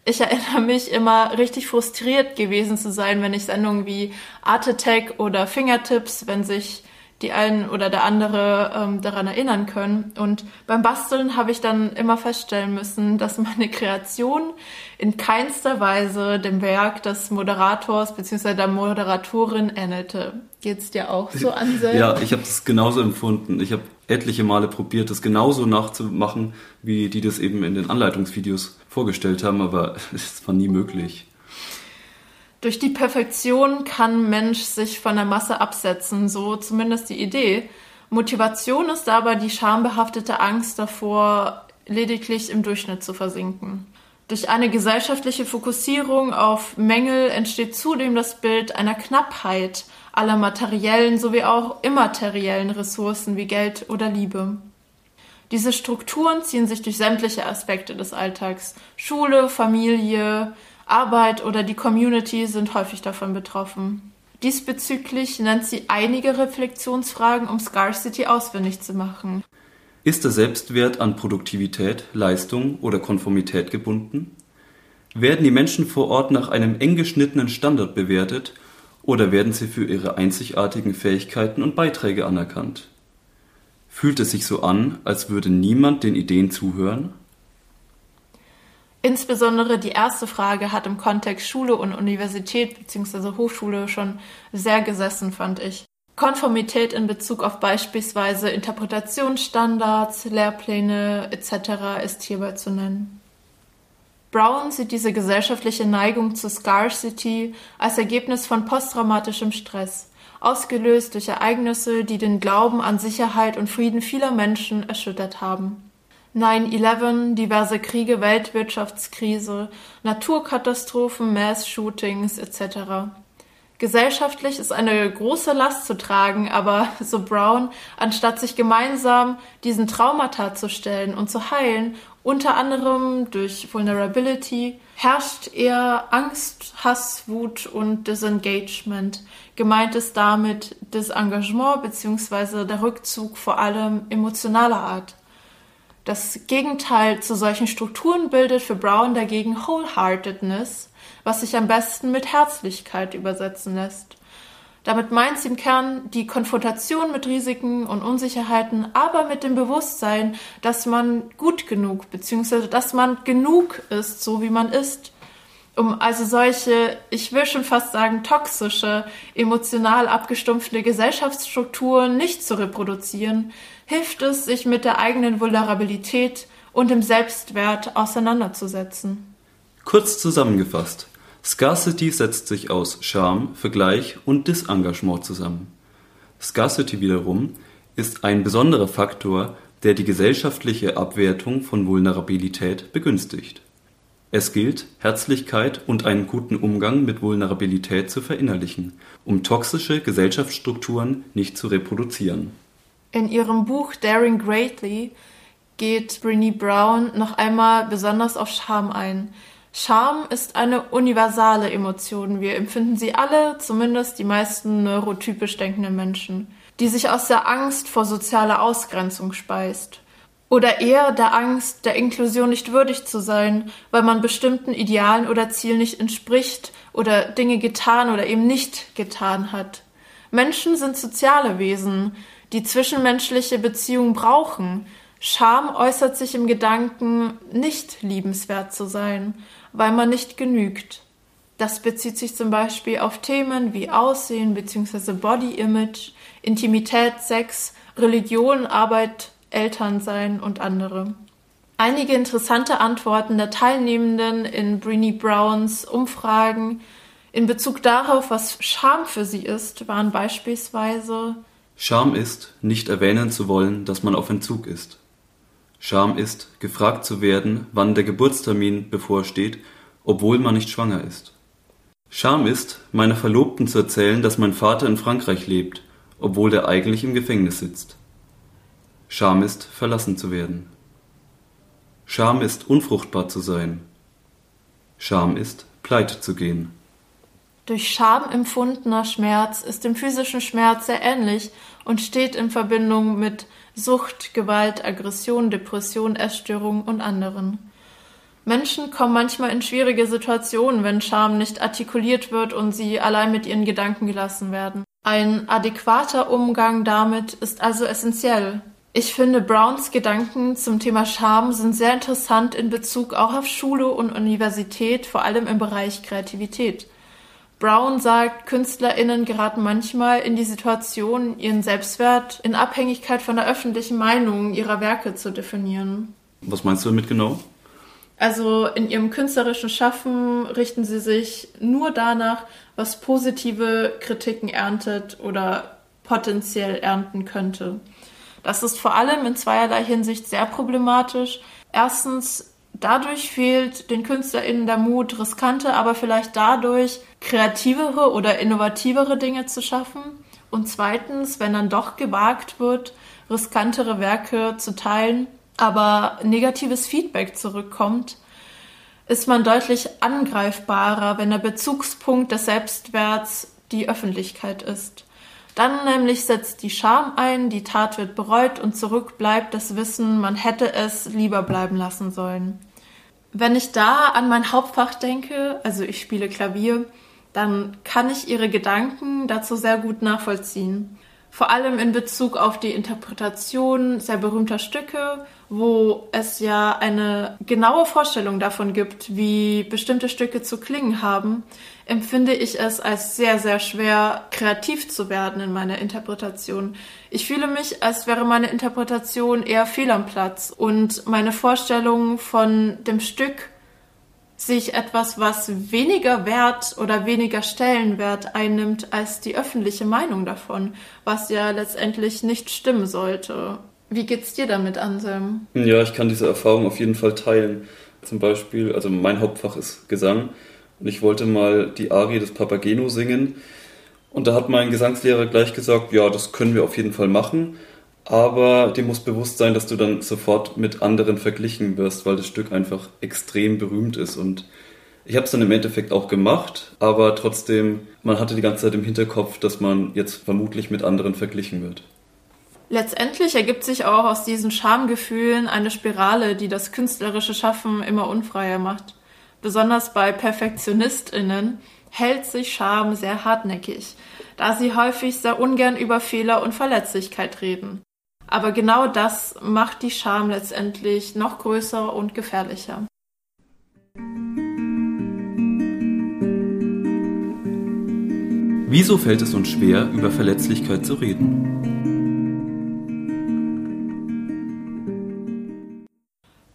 Ich 0.04 0.20
erinnere 0.20 0.60
mich 0.60 0.90
immer 0.90 1.36
richtig 1.38 1.66
frustriert 1.66 2.36
gewesen 2.36 2.76
zu 2.76 2.90
sein, 2.90 3.22
wenn 3.22 3.34
ich 3.34 3.44
Sendungen 3.44 3.86
wie 3.86 4.14
Art 4.42 4.66
Attack 4.66 5.14
oder 5.18 5.46
Fingertips, 5.46 6.26
wenn 6.26 6.42
sich 6.42 6.82
die 7.22 7.32
einen 7.32 7.68
oder 7.68 7.90
der 7.90 8.04
andere 8.04 8.72
ähm, 8.74 9.02
daran 9.02 9.26
erinnern 9.26 9.66
können. 9.66 10.12
Und 10.18 10.44
beim 10.66 10.82
Basteln 10.82 11.36
habe 11.36 11.50
ich 11.50 11.60
dann 11.60 11.92
immer 11.92 12.16
feststellen 12.16 12.74
müssen, 12.74 13.18
dass 13.18 13.38
meine 13.38 13.68
Kreation 13.68 14.54
in 14.96 15.16
keinster 15.16 15.80
Weise 15.80 16.38
dem 16.38 16.62
Werk 16.62 17.02
des 17.02 17.30
Moderators 17.30 18.16
bzw. 18.16 18.54
der 18.54 18.68
Moderatorin 18.68 19.70
ähnelte. 19.74 20.32
Geht's 20.62 20.90
dir 20.90 21.10
auch 21.10 21.30
so, 21.32 21.50
Anselm? 21.50 21.98
Ja, 21.98 22.18
ich 22.20 22.32
habe 22.32 22.42
das 22.42 22.64
genauso 22.64 23.00
empfunden. 23.00 23.60
Ich 23.60 23.72
habe 23.72 23.82
etliche 24.08 24.44
Male 24.44 24.68
probiert, 24.68 25.10
das 25.10 25.22
genauso 25.22 25.66
nachzumachen, 25.66 26.54
wie 26.82 27.08
die 27.08 27.20
das 27.20 27.38
eben 27.38 27.64
in 27.64 27.74
den 27.74 27.88
Anleitungsvideos 27.88 28.78
vorgestellt 28.88 29.44
haben, 29.44 29.60
aber 29.60 29.96
es 30.14 30.46
war 30.46 30.54
nie 30.54 30.68
möglich. 30.68 31.26
Durch 32.60 32.78
die 32.78 32.90
Perfektion 32.90 33.84
kann 33.84 34.28
Mensch 34.28 34.60
sich 34.60 35.00
von 35.00 35.16
der 35.16 35.24
Masse 35.24 35.60
absetzen, 35.60 36.28
so 36.28 36.56
zumindest 36.56 37.08
die 37.08 37.20
Idee. 37.20 37.68
Motivation 38.10 38.90
ist 38.90 39.08
aber 39.08 39.36
die 39.36 39.50
schambehaftete 39.50 40.40
Angst 40.40 40.78
davor, 40.78 41.66
lediglich 41.86 42.50
im 42.50 42.62
Durchschnitt 42.62 43.02
zu 43.02 43.14
versinken. 43.14 43.86
Durch 44.28 44.48
eine 44.48 44.68
gesellschaftliche 44.68 45.44
Fokussierung 45.44 46.34
auf 46.34 46.76
Mängel 46.76 47.30
entsteht 47.30 47.74
zudem 47.74 48.14
das 48.14 48.40
Bild 48.40 48.76
einer 48.76 48.94
Knappheit 48.94 49.84
aller 50.12 50.36
materiellen 50.36 51.18
sowie 51.18 51.44
auch 51.44 51.82
immateriellen 51.82 52.70
Ressourcen 52.70 53.36
wie 53.36 53.46
Geld 53.46 53.86
oder 53.88 54.08
Liebe. 54.08 54.58
Diese 55.50 55.72
Strukturen 55.72 56.42
ziehen 56.42 56.68
sich 56.68 56.82
durch 56.82 56.96
sämtliche 56.96 57.44
Aspekte 57.44 57.96
des 57.96 58.12
Alltags 58.12 58.76
Schule, 58.96 59.48
Familie, 59.48 60.52
Arbeit 60.90 61.44
oder 61.44 61.62
die 61.62 61.74
Community 61.74 62.46
sind 62.46 62.74
häufig 62.74 63.02
davon 63.02 63.32
betroffen. 63.32 64.12
Diesbezüglich 64.42 65.38
nennt 65.38 65.64
sie 65.66 65.84
einige 65.88 66.38
Reflexionsfragen, 66.38 67.48
um 67.48 67.60
Scarcity 67.60 68.26
auswendig 68.26 68.80
zu 68.80 68.94
machen. 68.94 69.44
Ist 70.02 70.24
der 70.24 70.30
Selbstwert 70.30 71.00
an 71.00 71.16
Produktivität, 71.16 72.04
Leistung 72.14 72.78
oder 72.80 72.98
Konformität 72.98 73.70
gebunden? 73.70 74.34
Werden 75.14 75.44
die 75.44 75.50
Menschen 75.50 75.86
vor 75.86 76.08
Ort 76.08 76.30
nach 76.30 76.48
einem 76.48 76.80
eng 76.80 76.96
geschnittenen 76.96 77.48
Standard 77.48 77.94
bewertet 77.94 78.54
oder 79.02 79.30
werden 79.32 79.52
sie 79.52 79.66
für 79.66 79.84
ihre 79.84 80.16
einzigartigen 80.16 80.94
Fähigkeiten 80.94 81.62
und 81.62 81.74
Beiträge 81.74 82.24
anerkannt? 82.24 82.88
Fühlt 83.88 84.20
es 84.20 84.30
sich 84.30 84.46
so 84.46 84.62
an, 84.62 84.98
als 85.04 85.28
würde 85.28 85.50
niemand 85.50 86.04
den 86.04 86.14
Ideen 86.14 86.50
zuhören? 86.50 87.12
Insbesondere 89.02 89.78
die 89.78 89.90
erste 89.90 90.26
Frage 90.26 90.72
hat 90.72 90.86
im 90.86 90.98
Kontext 90.98 91.48
Schule 91.48 91.76
und 91.76 91.94
Universität 91.94 92.78
bzw. 92.78 93.36
Hochschule 93.36 93.88
schon 93.88 94.18
sehr 94.52 94.82
gesessen, 94.82 95.32
fand 95.32 95.58
ich. 95.58 95.86
Konformität 96.16 96.92
in 96.92 97.06
Bezug 97.06 97.42
auf 97.42 97.60
beispielsweise 97.60 98.50
Interpretationsstandards, 98.50 100.26
Lehrpläne 100.26 101.28
etc. 101.30 102.04
ist 102.04 102.22
hierbei 102.22 102.52
zu 102.52 102.70
nennen. 102.70 103.20
Brown 104.30 104.70
sieht 104.70 104.92
diese 104.92 105.14
gesellschaftliche 105.14 105.86
Neigung 105.86 106.34
zur 106.34 106.50
Scarcity 106.50 107.54
als 107.78 107.96
Ergebnis 107.96 108.46
von 108.46 108.66
posttraumatischem 108.66 109.50
Stress, 109.50 110.10
ausgelöst 110.40 111.14
durch 111.14 111.28
Ereignisse, 111.28 112.04
die 112.04 112.18
den 112.18 112.38
Glauben 112.38 112.82
an 112.82 112.98
Sicherheit 112.98 113.56
und 113.56 113.68
Frieden 113.68 114.02
vieler 114.02 114.30
Menschen 114.30 114.88
erschüttert 114.88 115.40
haben. 115.40 115.89
9-11, 116.34 117.34
diverse 117.34 117.78
Kriege, 117.80 118.20
Weltwirtschaftskrise, 118.20 119.68
Naturkatastrophen, 120.04 121.32
Mass-Shootings 121.32 122.38
etc. 122.38 123.10
Gesellschaftlich 123.78 124.58
ist 124.58 124.72
eine 124.72 125.10
große 125.10 125.54
Last 125.54 125.86
zu 125.86 125.96
tragen, 125.96 126.50
aber 126.50 126.88
so 127.00 127.24
Brown, 127.24 127.70
anstatt 127.96 128.38
sich 128.38 128.54
gemeinsam 128.54 129.38
diesen 129.64 129.86
Traumata 129.86 130.54
zu 130.54 130.68
stellen 130.68 131.14
und 131.14 131.30
zu 131.30 131.50
heilen, 131.50 131.96
unter 132.22 132.56
anderem 132.56 133.30
durch 133.30 133.72
Vulnerability, 133.72 134.78
herrscht 134.96 135.54
eher 135.54 136.08
Angst, 136.10 136.74
Hass, 136.84 137.24
Wut 137.26 137.64
und 137.66 138.06
Disengagement. 138.06 139.22
Gemeint 139.56 139.94
ist 139.94 140.14
damit 140.16 140.76
Disengagement 140.92 141.82
bzw. 141.82 142.66
der 142.66 142.82
Rückzug 142.82 143.38
vor 143.38 143.58
allem 143.58 144.02
emotionaler 144.10 144.76
Art. 144.76 145.14
Das 146.10 146.40
Gegenteil 146.48 147.20
zu 147.20 147.36
solchen 147.36 147.68
Strukturen 147.68 148.30
bildet 148.30 148.62
für 148.62 148.74
Brown 148.74 149.14
dagegen 149.14 149.56
Wholeheartedness, 149.56 150.90
was 151.22 151.40
sich 151.40 151.56
am 151.56 151.68
besten 151.68 152.10
mit 152.10 152.32
Herzlichkeit 152.32 153.14
übersetzen 153.14 153.76
lässt. 153.76 154.16
Damit 154.82 155.12
meint 155.12 155.38
sie 155.38 155.46
im 155.46 155.54
Kern 155.54 156.10
die 156.10 156.26
Konfrontation 156.26 157.12
mit 157.12 157.28
Risiken 157.28 157.86
und 157.86 158.02
Unsicherheiten, 158.02 158.88
aber 158.92 159.28
mit 159.28 159.44
dem 159.44 159.54
Bewusstsein, 159.54 160.34
dass 160.62 160.84
man 160.84 161.30
gut 161.36 161.68
genug 161.68 162.10
bzw. 162.10 162.66
dass 162.66 162.92
man 162.92 163.18
genug 163.22 163.80
ist, 163.90 164.24
so 164.24 164.42
wie 164.42 164.50
man 164.50 164.72
ist. 164.72 165.12
Um 165.76 166.00
also 166.00 166.24
solche, 166.24 166.98
ich 167.10 167.32
will 167.32 167.46
schon 167.46 167.62
fast 167.62 167.92
sagen, 167.92 168.24
toxische, 168.24 169.04
emotional 169.36 170.08
abgestumpfte 170.08 170.82
Gesellschaftsstrukturen 170.82 172.16
nicht 172.16 172.42
zu 172.42 172.58
reproduzieren, 172.58 173.52
hilft 173.90 174.22
es, 174.22 174.44
sich 174.44 174.66
mit 174.66 174.84
der 174.84 175.00
eigenen 175.00 175.40
Vulnerabilität 175.40 176.46
und 176.72 176.90
dem 176.90 177.02
Selbstwert 177.02 177.96
auseinanderzusetzen. 177.96 179.34
Kurz 179.84 180.20
zusammengefasst, 180.20 181.08
Scarcity 181.44 182.12
setzt 182.12 182.46
sich 182.46 182.70
aus 182.70 182.98
Scham, 183.00 183.56
Vergleich 183.56 184.18
und 184.24 184.46
Disengagement 184.46 185.24
zusammen. 185.24 185.66
Scarcity 186.40 187.00
wiederum 187.00 187.54
ist 187.96 188.22
ein 188.22 188.44
besonderer 188.44 188.86
Faktor, 188.86 189.56
der 189.82 189.94
die 189.94 190.04
gesellschaftliche 190.04 190.96
Abwertung 190.96 191.62
von 191.62 191.88
Vulnerabilität 191.88 192.92
begünstigt. 192.92 193.60
Es 194.30 194.52
gilt, 194.52 194.86
Herzlichkeit 195.00 195.80
und 195.88 196.06
einen 196.06 196.28
guten 196.28 196.54
Umgang 196.54 197.04
mit 197.04 197.22
Vulnerabilität 197.22 198.08
zu 198.08 198.20
verinnerlichen, 198.20 198.92
um 199.24 199.42
toxische 199.42 200.00
Gesellschaftsstrukturen 200.00 201.24
nicht 201.34 201.58
zu 201.58 201.66
reproduzieren. 201.66 202.52
In 203.12 203.28
ihrem 203.28 203.64
Buch 203.64 203.96
Daring 203.96 204.38
Greatly 204.38 205.10
geht 205.78 206.20
Brinny 206.20 206.52
Brown 206.52 207.10
noch 207.18 207.38
einmal 207.38 207.86
besonders 207.86 208.36
auf 208.36 208.48
Scham 208.48 208.92
ein. 208.92 209.34
Scham 209.72 210.26
ist 210.30 210.54
eine 210.54 210.82
universale 210.82 211.70
Emotion. 211.72 212.40
Wir 212.40 212.54
empfinden 212.54 212.96
sie 212.96 213.14
alle, 213.16 213.58
zumindest 213.58 214.20
die 214.20 214.24
meisten 214.24 214.84
neurotypisch 214.84 215.56
denkenden 215.56 215.96
Menschen, 215.96 216.54
die 216.78 216.86
sich 216.86 217.10
aus 217.10 217.26
der 217.26 217.48
Angst 217.48 217.88
vor 217.88 218.04
sozialer 218.04 218.62
Ausgrenzung 218.62 219.32
speist. 219.32 220.00
Oder 220.48 220.80
eher 220.80 221.10
der 221.10 221.34
Angst, 221.34 221.86
der 221.86 221.96
Inklusion 221.96 222.50
nicht 222.50 222.70
würdig 222.70 223.06
zu 223.06 223.20
sein, 223.20 223.72
weil 223.90 224.02
man 224.02 224.20
bestimmten 224.20 224.72
Idealen 224.72 225.26
oder 225.28 225.50
Zielen 225.50 225.78
nicht 225.78 225.98
entspricht 225.98 226.72
oder 226.92 227.24
Dinge 227.24 227.58
getan 227.58 228.12
oder 228.12 228.26
eben 228.26 228.46
nicht 228.46 228.94
getan 228.94 229.50
hat. 229.50 229.82
Menschen 230.30 230.76
sind 230.76 230.96
soziale 230.96 231.58
Wesen 231.58 232.16
die 232.52 232.62
zwischenmenschliche 232.62 233.58
Beziehung 233.58 234.12
brauchen. 234.12 234.86
Scham 235.18 235.74
äußert 235.74 236.16
sich 236.16 236.34
im 236.34 236.46
Gedanken, 236.46 237.38
nicht 237.52 238.02
liebenswert 238.02 238.72
zu 238.72 238.86
sein, 238.86 239.34
weil 239.72 239.92
man 239.92 240.08
nicht 240.08 240.36
genügt. 240.36 241.02
Das 241.58 241.80
bezieht 241.80 242.16
sich 242.16 242.34
zum 242.34 242.50
Beispiel 242.50 243.00
auf 243.00 243.18
Themen 243.18 243.74
wie 243.74 243.90
Aussehen 243.90 244.54
bzw. 244.54 245.12
Body 245.12 245.54
Image, 245.56 246.12
Intimität, 246.40 247.20
Sex, 247.20 247.74
Religion, 247.98 248.66
Arbeit, 248.66 249.32
Elternsein 249.50 250.40
und 250.40 250.60
andere. 250.60 251.14
Einige 251.76 252.14
interessante 252.14 252.80
Antworten 252.80 253.36
der 253.36 253.50
Teilnehmenden 253.50 254.44
in 254.44 254.80
Brini 254.80 255.12
Browns 255.12 255.84
Umfragen 255.84 256.80
in 257.32 257.46
Bezug 257.46 257.82
darauf, 257.82 258.30
was 258.30 258.56
Scham 258.60 259.06
für 259.06 259.24
sie 259.24 259.44
ist, 259.44 259.86
waren 259.86 260.10
beispielsweise 260.10 261.36
Scham 261.82 262.14
ist, 262.14 262.52
nicht 262.60 262.90
erwähnen 262.90 263.30
zu 263.30 263.48
wollen, 263.48 263.86
dass 263.86 264.02
man 264.02 264.14
auf 264.14 264.28
Entzug 264.28 264.66
ist. 264.66 264.98
Scham 265.78 266.18
ist, 266.18 266.60
gefragt 266.60 267.06
zu 267.06 267.22
werden, 267.22 267.68
wann 267.72 267.94
der 267.94 268.04
Geburtstermin 268.04 268.90
bevorsteht, 268.90 269.60
obwohl 270.04 270.38
man 270.38 270.52
nicht 270.52 270.68
schwanger 270.68 271.02
ist. 271.02 271.32
Scham 272.10 272.46
ist, 272.46 272.80
meiner 272.92 273.16
Verlobten 273.16 273.66
zu 273.66 273.78
erzählen, 273.78 274.20
dass 274.20 274.36
mein 274.36 274.52
Vater 274.52 274.86
in 274.86 274.98
Frankreich 274.98 275.46
lebt, 275.46 275.82
obwohl 276.18 276.52
er 276.52 276.68
eigentlich 276.68 277.02
im 277.02 277.14
Gefängnis 277.14 277.60
sitzt. 277.60 277.96
Scham 279.08 279.42
ist, 279.42 279.64
verlassen 279.64 280.18
zu 280.18 280.30
werden. 280.30 280.68
Scham 282.04 282.42
ist, 282.42 282.68
unfruchtbar 282.68 283.28
zu 283.28 283.40
sein. 283.40 283.80
Scham 284.98 285.38
ist, 285.38 285.64
pleite 285.82 286.20
zu 286.20 286.34
gehen. 286.34 286.72
Durch 287.70 287.88
Scham 287.88 288.28
empfundener 288.32 289.04
Schmerz 289.04 289.62
ist 289.62 289.84
dem 289.84 289.94
physischen 289.94 290.40
Schmerz 290.40 290.86
sehr 290.86 291.02
ähnlich 291.02 291.52
und 291.84 292.00
steht 292.00 292.34
in 292.36 292.50
Verbindung 292.50 293.18
mit 293.18 293.46
Sucht, 293.74 294.34
Gewalt, 294.34 294.84
Aggression, 294.84 295.50
Depression, 295.50 296.16
Essstörung 296.16 296.82
und 296.82 297.00
anderen. 297.00 297.58
Menschen 298.44 298.90
kommen 298.90 299.12
manchmal 299.12 299.50
in 299.50 299.62
schwierige 299.62 300.06
Situationen, 300.06 300.82
wenn 300.82 301.00
Scham 301.00 301.38
nicht 301.38 301.62
artikuliert 301.62 302.32
wird 302.32 302.52
und 302.52 302.72
sie 302.72 302.98
allein 302.98 303.32
mit 303.32 303.46
ihren 303.46 303.64
Gedanken 303.64 304.06
gelassen 304.06 304.50
werden. 304.50 304.84
Ein 305.02 305.48
adäquater 305.48 306.30
Umgang 306.30 306.84
damit 306.84 307.34
ist 307.34 307.60
also 307.60 307.84
essentiell. 307.84 308.60
Ich 308.92 309.14
finde, 309.14 309.40
Browns 309.40 309.92
Gedanken 309.92 310.56
zum 310.56 310.80
Thema 310.80 311.06
Scham 311.06 311.52
sind 311.52 311.74
sehr 311.74 311.94
interessant 311.94 312.56
in 312.56 312.70
Bezug 312.70 313.14
auch 313.14 313.34
auf 313.34 313.46
Schule 313.46 313.86
und 313.86 314.10
Universität, 314.10 315.06
vor 315.06 315.22
allem 315.22 315.46
im 315.46 315.58
Bereich 315.58 316.02
Kreativität. 316.02 316.88
Brown 317.60 318.00
sagt, 318.00 318.46
KünstlerInnen 318.46 319.26
geraten 319.26 319.62
manchmal 319.62 320.20
in 320.20 320.34
die 320.34 320.44
Situation, 320.44 321.38
ihren 321.38 321.62
Selbstwert 321.62 322.40
in 322.42 322.54
Abhängigkeit 322.54 323.20
von 323.20 323.36
der 323.36 323.46
öffentlichen 323.46 323.98
Meinung 323.98 324.54
ihrer 324.54 324.80
Werke 324.80 325.14
zu 325.14 325.30
definieren. 325.30 326.14
Was 326.40 326.64
meinst 326.64 326.84
du 326.84 326.88
damit 326.88 327.06
genau? 327.06 327.38
Also 328.16 328.66
in 328.66 328.88
ihrem 328.88 329.10
künstlerischen 329.10 329.68
Schaffen 329.68 330.46
richten 330.46 330.84
sie 330.84 331.00
sich 331.00 331.48
nur 331.60 331.90
danach, 331.90 332.44
was 332.76 333.00
positive 333.02 333.92
Kritiken 334.00 334.48
erntet 334.48 335.18
oder 335.22 335.76
potenziell 336.02 336.76
ernten 336.76 337.26
könnte. 337.26 337.78
Das 338.42 338.62
ist 338.62 338.80
vor 338.80 338.94
allem 338.94 339.26
in 339.26 339.36
zweierlei 339.36 339.84
Hinsicht 339.84 340.28
sehr 340.28 340.46
problematisch. 340.46 341.40
Erstens 341.72 342.49
Dadurch 342.80 343.30
fehlt 343.30 343.90
den 343.90 344.04
KünstlerInnen 344.04 344.66
der 344.66 344.78
Mut, 344.78 345.18
riskante, 345.18 345.74
aber 345.74 345.94
vielleicht 345.94 346.34
dadurch 346.34 347.00
kreativere 347.20 348.10
oder 348.10 348.38
innovativere 348.38 349.18
Dinge 349.18 349.44
zu 349.44 349.60
schaffen. 349.60 350.00
Und 350.50 350.66
zweitens, 350.66 351.38
wenn 351.38 351.52
dann 351.52 351.68
doch 351.68 351.96
gewagt 351.96 352.58
wird, 352.58 352.94
riskantere 353.28 354.00
Werke 354.00 354.56
zu 354.56 354.74
teilen, 354.74 355.26
aber 355.58 356.18
negatives 356.22 356.86
Feedback 356.86 357.36
zurückkommt, 357.36 358.16
ist 359.08 359.28
man 359.28 359.44
deutlich 359.44 360.02
angreifbarer, 360.02 361.18
wenn 361.18 361.30
der 361.30 361.38
Bezugspunkt 361.38 362.32
des 362.32 362.46
Selbstwerts 362.46 363.48
die 363.72 363.90
Öffentlichkeit 363.90 364.62
ist. 364.62 365.04
Dann 365.54 365.84
nämlich 365.84 366.24
setzt 366.24 366.62
die 366.62 366.70
Scham 366.70 367.12
ein, 367.16 367.50
die 367.50 367.64
Tat 367.64 367.98
wird 367.98 368.14
bereut 368.14 368.58
und 368.58 368.74
zurück 368.74 369.18
bleibt 369.18 369.52
das 369.52 369.76
Wissen, 369.76 370.18
man 370.20 370.34
hätte 370.36 370.72
es 370.72 371.06
lieber 371.06 371.42
bleiben 371.42 371.76
lassen 371.76 372.10
sollen. 372.10 372.58
Wenn 373.32 373.54
ich 373.54 373.72
da 373.72 374.06
an 374.06 374.28
mein 374.28 374.52
Hauptfach 374.52 374.94
denke, 374.94 375.60
also 375.62 375.84
ich 375.84 376.00
spiele 376.00 376.28
Klavier, 376.28 376.86
dann 377.32 377.76
kann 377.84 378.10
ich 378.10 378.28
ihre 378.28 378.48
Gedanken 378.48 379.28
dazu 379.28 379.54
sehr 379.54 379.78
gut 379.78 380.02
nachvollziehen 380.02 380.98
vor 381.30 381.50
allem 381.50 381.78
in 381.78 381.92
Bezug 381.92 382.36
auf 382.36 382.58
die 382.58 382.72
Interpretation 382.72 384.00
sehr 384.00 384.18
berühmter 384.18 384.58
Stücke, 384.58 385.24
wo 385.48 386.08
es 386.12 386.40
ja 386.40 386.76
eine 386.78 387.36
genaue 387.46 387.86
Vorstellung 387.86 388.40
davon 388.40 388.72
gibt, 388.72 389.16
wie 389.16 389.64
bestimmte 389.64 390.08
Stücke 390.08 390.42
zu 390.42 390.58
klingen 390.58 391.02
haben, 391.02 391.44
empfinde 391.86 392.34
ich 392.34 392.60
es 392.60 392.80
als 392.80 393.16
sehr, 393.16 393.38
sehr 393.38 393.58
schwer, 393.58 394.26
kreativ 394.30 394.90
zu 394.90 395.08
werden 395.08 395.40
in 395.40 395.52
meiner 395.52 395.78
Interpretation. 395.78 396.74
Ich 397.10 397.26
fühle 397.26 397.46
mich, 397.46 397.82
als 397.82 398.06
wäre 398.06 398.24
meine 398.24 398.48
Interpretation 398.48 399.42
eher 399.42 399.66
fehl 399.66 399.90
am 399.90 400.06
Platz 400.06 400.52
und 400.56 401.06
meine 401.06 401.32
Vorstellung 401.32 402.18
von 402.18 402.78
dem 402.84 403.00
Stück 403.00 403.50
sich 404.40 404.74
etwas, 404.74 405.18
was 405.18 405.70
weniger 405.70 406.24
Wert 406.24 406.76
oder 406.78 407.04
weniger 407.04 407.42
Stellenwert 407.42 408.34
einnimmt 408.34 408.88
als 408.92 409.20
die 409.20 409.36
öffentliche 409.36 409.84
Meinung 409.84 410.24
davon, 410.24 410.74
was 411.04 411.28
ja 411.28 411.50
letztendlich 411.50 412.22
nicht 412.22 412.50
stimmen 412.50 412.86
sollte. 412.86 413.58
Wie 413.90 414.06
geht's 414.06 414.34
dir 414.34 414.46
damit, 414.46 414.78
Anselm? 414.78 415.46
Ja, 415.54 415.82
ich 415.82 415.94
kann 415.94 416.08
diese 416.08 416.26
Erfahrung 416.26 416.66
auf 416.66 416.80
jeden 416.80 416.94
Fall 416.94 417.14
teilen. 417.14 417.68
Zum 418.02 418.18
Beispiel, 418.18 418.74
also 418.74 418.88
mein 418.88 419.20
Hauptfach 419.20 419.56
ist 419.56 419.88
Gesang 419.88 420.30
und 420.78 420.86
ich 420.86 421.02
wollte 421.02 421.26
mal 421.26 421.70
die 421.70 421.90
Arie 421.90 422.18
des 422.18 422.32
Papageno 422.32 422.88
singen. 422.88 423.34
Und 424.10 424.26
da 424.26 424.34
hat 424.34 424.48
mein 424.48 424.70
Gesangslehrer 424.70 425.26
gleich 425.26 425.52
gesagt, 425.54 425.92
ja, 425.92 426.08
das 426.08 426.32
können 426.32 426.54
wir 426.54 426.64
auf 426.64 426.76
jeden 426.76 426.92
Fall 426.92 427.08
machen 427.08 427.58
aber 428.10 428.72
dir 428.72 428.82
muss 428.82 428.98
bewusst 428.98 429.38
sein, 429.38 429.54
dass 429.54 429.66
du 429.66 429.76
dann 429.76 430.02
sofort 430.02 430.56
mit 430.56 430.82
anderen 430.82 431.16
verglichen 431.16 431.76
wirst, 431.76 432.06
weil 432.06 432.16
das 432.16 432.26
Stück 432.26 432.50
einfach 432.50 432.88
extrem 433.00 433.58
berühmt 433.58 433.96
ist. 433.96 434.16
Und 434.16 434.46
ich 435.04 435.14
habe 435.14 435.26
es 435.26 435.30
dann 435.30 435.42
im 435.42 435.52
Endeffekt 435.52 435.92
auch 435.92 436.08
gemacht, 436.08 436.72
aber 436.80 437.14
trotzdem, 437.14 437.86
man 438.02 438.18
hatte 438.18 438.34
die 438.34 438.40
ganze 438.40 438.64
Zeit 438.64 438.74
im 438.74 438.82
Hinterkopf, 438.82 439.38
dass 439.38 439.60
man 439.60 439.92
jetzt 439.94 440.24
vermutlich 440.24 440.72
mit 440.72 440.82
anderen 440.82 441.14
verglichen 441.14 441.62
wird. 441.62 441.84
Letztendlich 442.68 443.36
ergibt 443.36 443.62
sich 443.62 443.84
auch 443.84 444.04
aus 444.04 444.24
diesen 444.24 444.50
Schamgefühlen 444.50 445.46
eine 445.46 445.70
Spirale, 445.70 446.34
die 446.34 446.48
das 446.48 446.72
künstlerische 446.72 447.34
Schaffen 447.34 447.80
immer 447.80 448.08
unfreier 448.08 448.58
macht. 448.58 448.96
Besonders 449.40 449.94
bei 449.94 450.10
Perfektionistinnen 450.10 451.60
hält 451.90 452.26
sich 452.26 452.52
Scham 452.52 452.96
sehr 452.96 453.24
hartnäckig, 453.24 453.94
da 454.36 454.56
sie 454.56 454.74
häufig 454.74 455.18
sehr 455.18 455.38
ungern 455.38 455.76
über 455.76 456.00
Fehler 456.00 456.42
und 456.42 456.54
Verletzlichkeit 456.54 457.40
reden. 457.40 457.82
Aber 458.30 458.52
genau 458.52 458.86
das 458.86 459.34
macht 459.42 459.82
die 459.82 459.90
Scham 459.90 460.30
letztendlich 460.30 461.16
noch 461.16 461.38
größer 461.38 461.92
und 461.92 462.14
gefährlicher. 462.14 462.86
Wieso 468.68 468.98
fällt 468.98 469.20
es 469.20 469.34
uns 469.34 469.48
schwer, 469.50 469.90
über 469.90 470.12
Verletzlichkeit 470.12 470.86
zu 470.86 470.94
reden? 470.94 471.50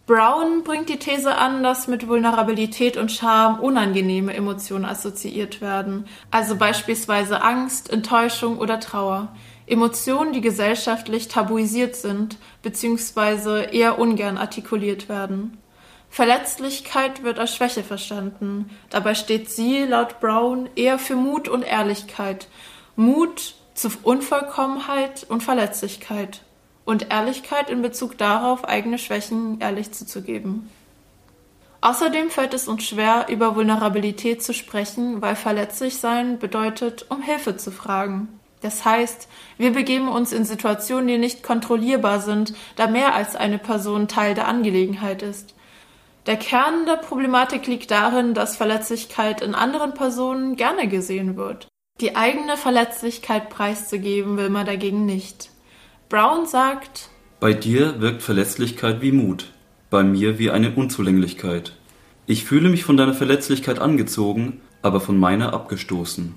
Brown 0.06 0.62
bringt 0.62 0.88
die 0.88 0.98
These 0.98 1.36
an, 1.36 1.62
dass 1.62 1.88
mit 1.88 2.08
Vulnerabilität 2.08 2.96
und 2.96 3.12
Scham 3.12 3.60
unangenehme 3.60 4.32
Emotionen 4.32 4.86
assoziiert 4.86 5.60
werden, 5.60 6.06
also 6.30 6.56
beispielsweise 6.56 7.42
Angst, 7.42 7.92
Enttäuschung 7.92 8.58
oder 8.58 8.80
Trauer. 8.80 9.34
Emotionen, 9.66 10.32
die 10.32 10.40
gesellschaftlich 10.40 11.28
tabuisiert 11.28 11.96
sind 11.96 12.38
bzw. 12.62 13.76
eher 13.76 13.98
ungern 13.98 14.38
artikuliert 14.38 15.08
werden. 15.08 15.58
Verletzlichkeit 16.08 17.24
wird 17.24 17.38
als 17.38 17.54
Schwäche 17.54 17.82
verstanden. 17.82 18.70
Dabei 18.90 19.14
steht 19.14 19.50
sie, 19.50 19.82
laut 19.84 20.20
Brown, 20.20 20.68
eher 20.76 20.98
für 20.98 21.16
Mut 21.16 21.48
und 21.48 21.62
Ehrlichkeit. 21.62 22.48
Mut 22.94 23.54
zu 23.74 23.88
Unvollkommenheit 24.02 25.26
und 25.28 25.42
Verletzlichkeit. 25.42 26.42
Und 26.84 27.10
Ehrlichkeit 27.10 27.68
in 27.68 27.82
Bezug 27.82 28.16
darauf, 28.16 28.64
eigene 28.64 28.98
Schwächen 28.98 29.60
ehrlich 29.60 29.92
zuzugeben. 29.92 30.70
Außerdem 31.80 32.30
fällt 32.30 32.54
es 32.54 32.68
uns 32.68 32.84
schwer, 32.84 33.26
über 33.28 33.54
Vulnerabilität 33.54 34.42
zu 34.42 34.54
sprechen, 34.54 35.20
weil 35.20 35.36
verletzlich 35.36 35.98
sein 35.98 36.38
bedeutet, 36.38 37.06
um 37.10 37.20
Hilfe 37.20 37.56
zu 37.56 37.70
fragen. 37.70 38.35
Das 38.62 38.84
heißt, 38.84 39.28
wir 39.58 39.72
begeben 39.72 40.08
uns 40.08 40.32
in 40.32 40.44
Situationen, 40.44 41.08
die 41.08 41.18
nicht 41.18 41.42
kontrollierbar 41.42 42.20
sind, 42.20 42.54
da 42.76 42.86
mehr 42.86 43.14
als 43.14 43.36
eine 43.36 43.58
Person 43.58 44.08
Teil 44.08 44.34
der 44.34 44.48
Angelegenheit 44.48 45.22
ist. 45.22 45.54
Der 46.26 46.36
Kern 46.36 46.86
der 46.86 46.96
Problematik 46.96 47.66
liegt 47.66 47.90
darin, 47.90 48.34
dass 48.34 48.56
Verletzlichkeit 48.56 49.42
in 49.42 49.54
anderen 49.54 49.94
Personen 49.94 50.56
gerne 50.56 50.88
gesehen 50.88 51.36
wird. 51.36 51.68
Die 52.00 52.16
eigene 52.16 52.56
Verletzlichkeit 52.56 53.48
preiszugeben 53.48 54.36
will 54.36 54.50
man 54.50 54.66
dagegen 54.66 55.06
nicht. 55.06 55.50
Brown 56.08 56.46
sagt, 56.46 57.10
Bei 57.40 57.52
dir 57.52 58.00
wirkt 58.00 58.22
Verletzlichkeit 58.22 59.00
wie 59.02 59.12
Mut, 59.12 59.52
bei 59.88 60.02
mir 60.02 60.38
wie 60.38 60.50
eine 60.50 60.74
Unzulänglichkeit. 60.74 61.76
Ich 62.26 62.44
fühle 62.44 62.68
mich 62.68 62.84
von 62.84 62.96
deiner 62.96 63.14
Verletzlichkeit 63.14 63.78
angezogen, 63.78 64.60
aber 64.82 65.00
von 65.00 65.16
meiner 65.18 65.52
abgestoßen. 65.52 66.34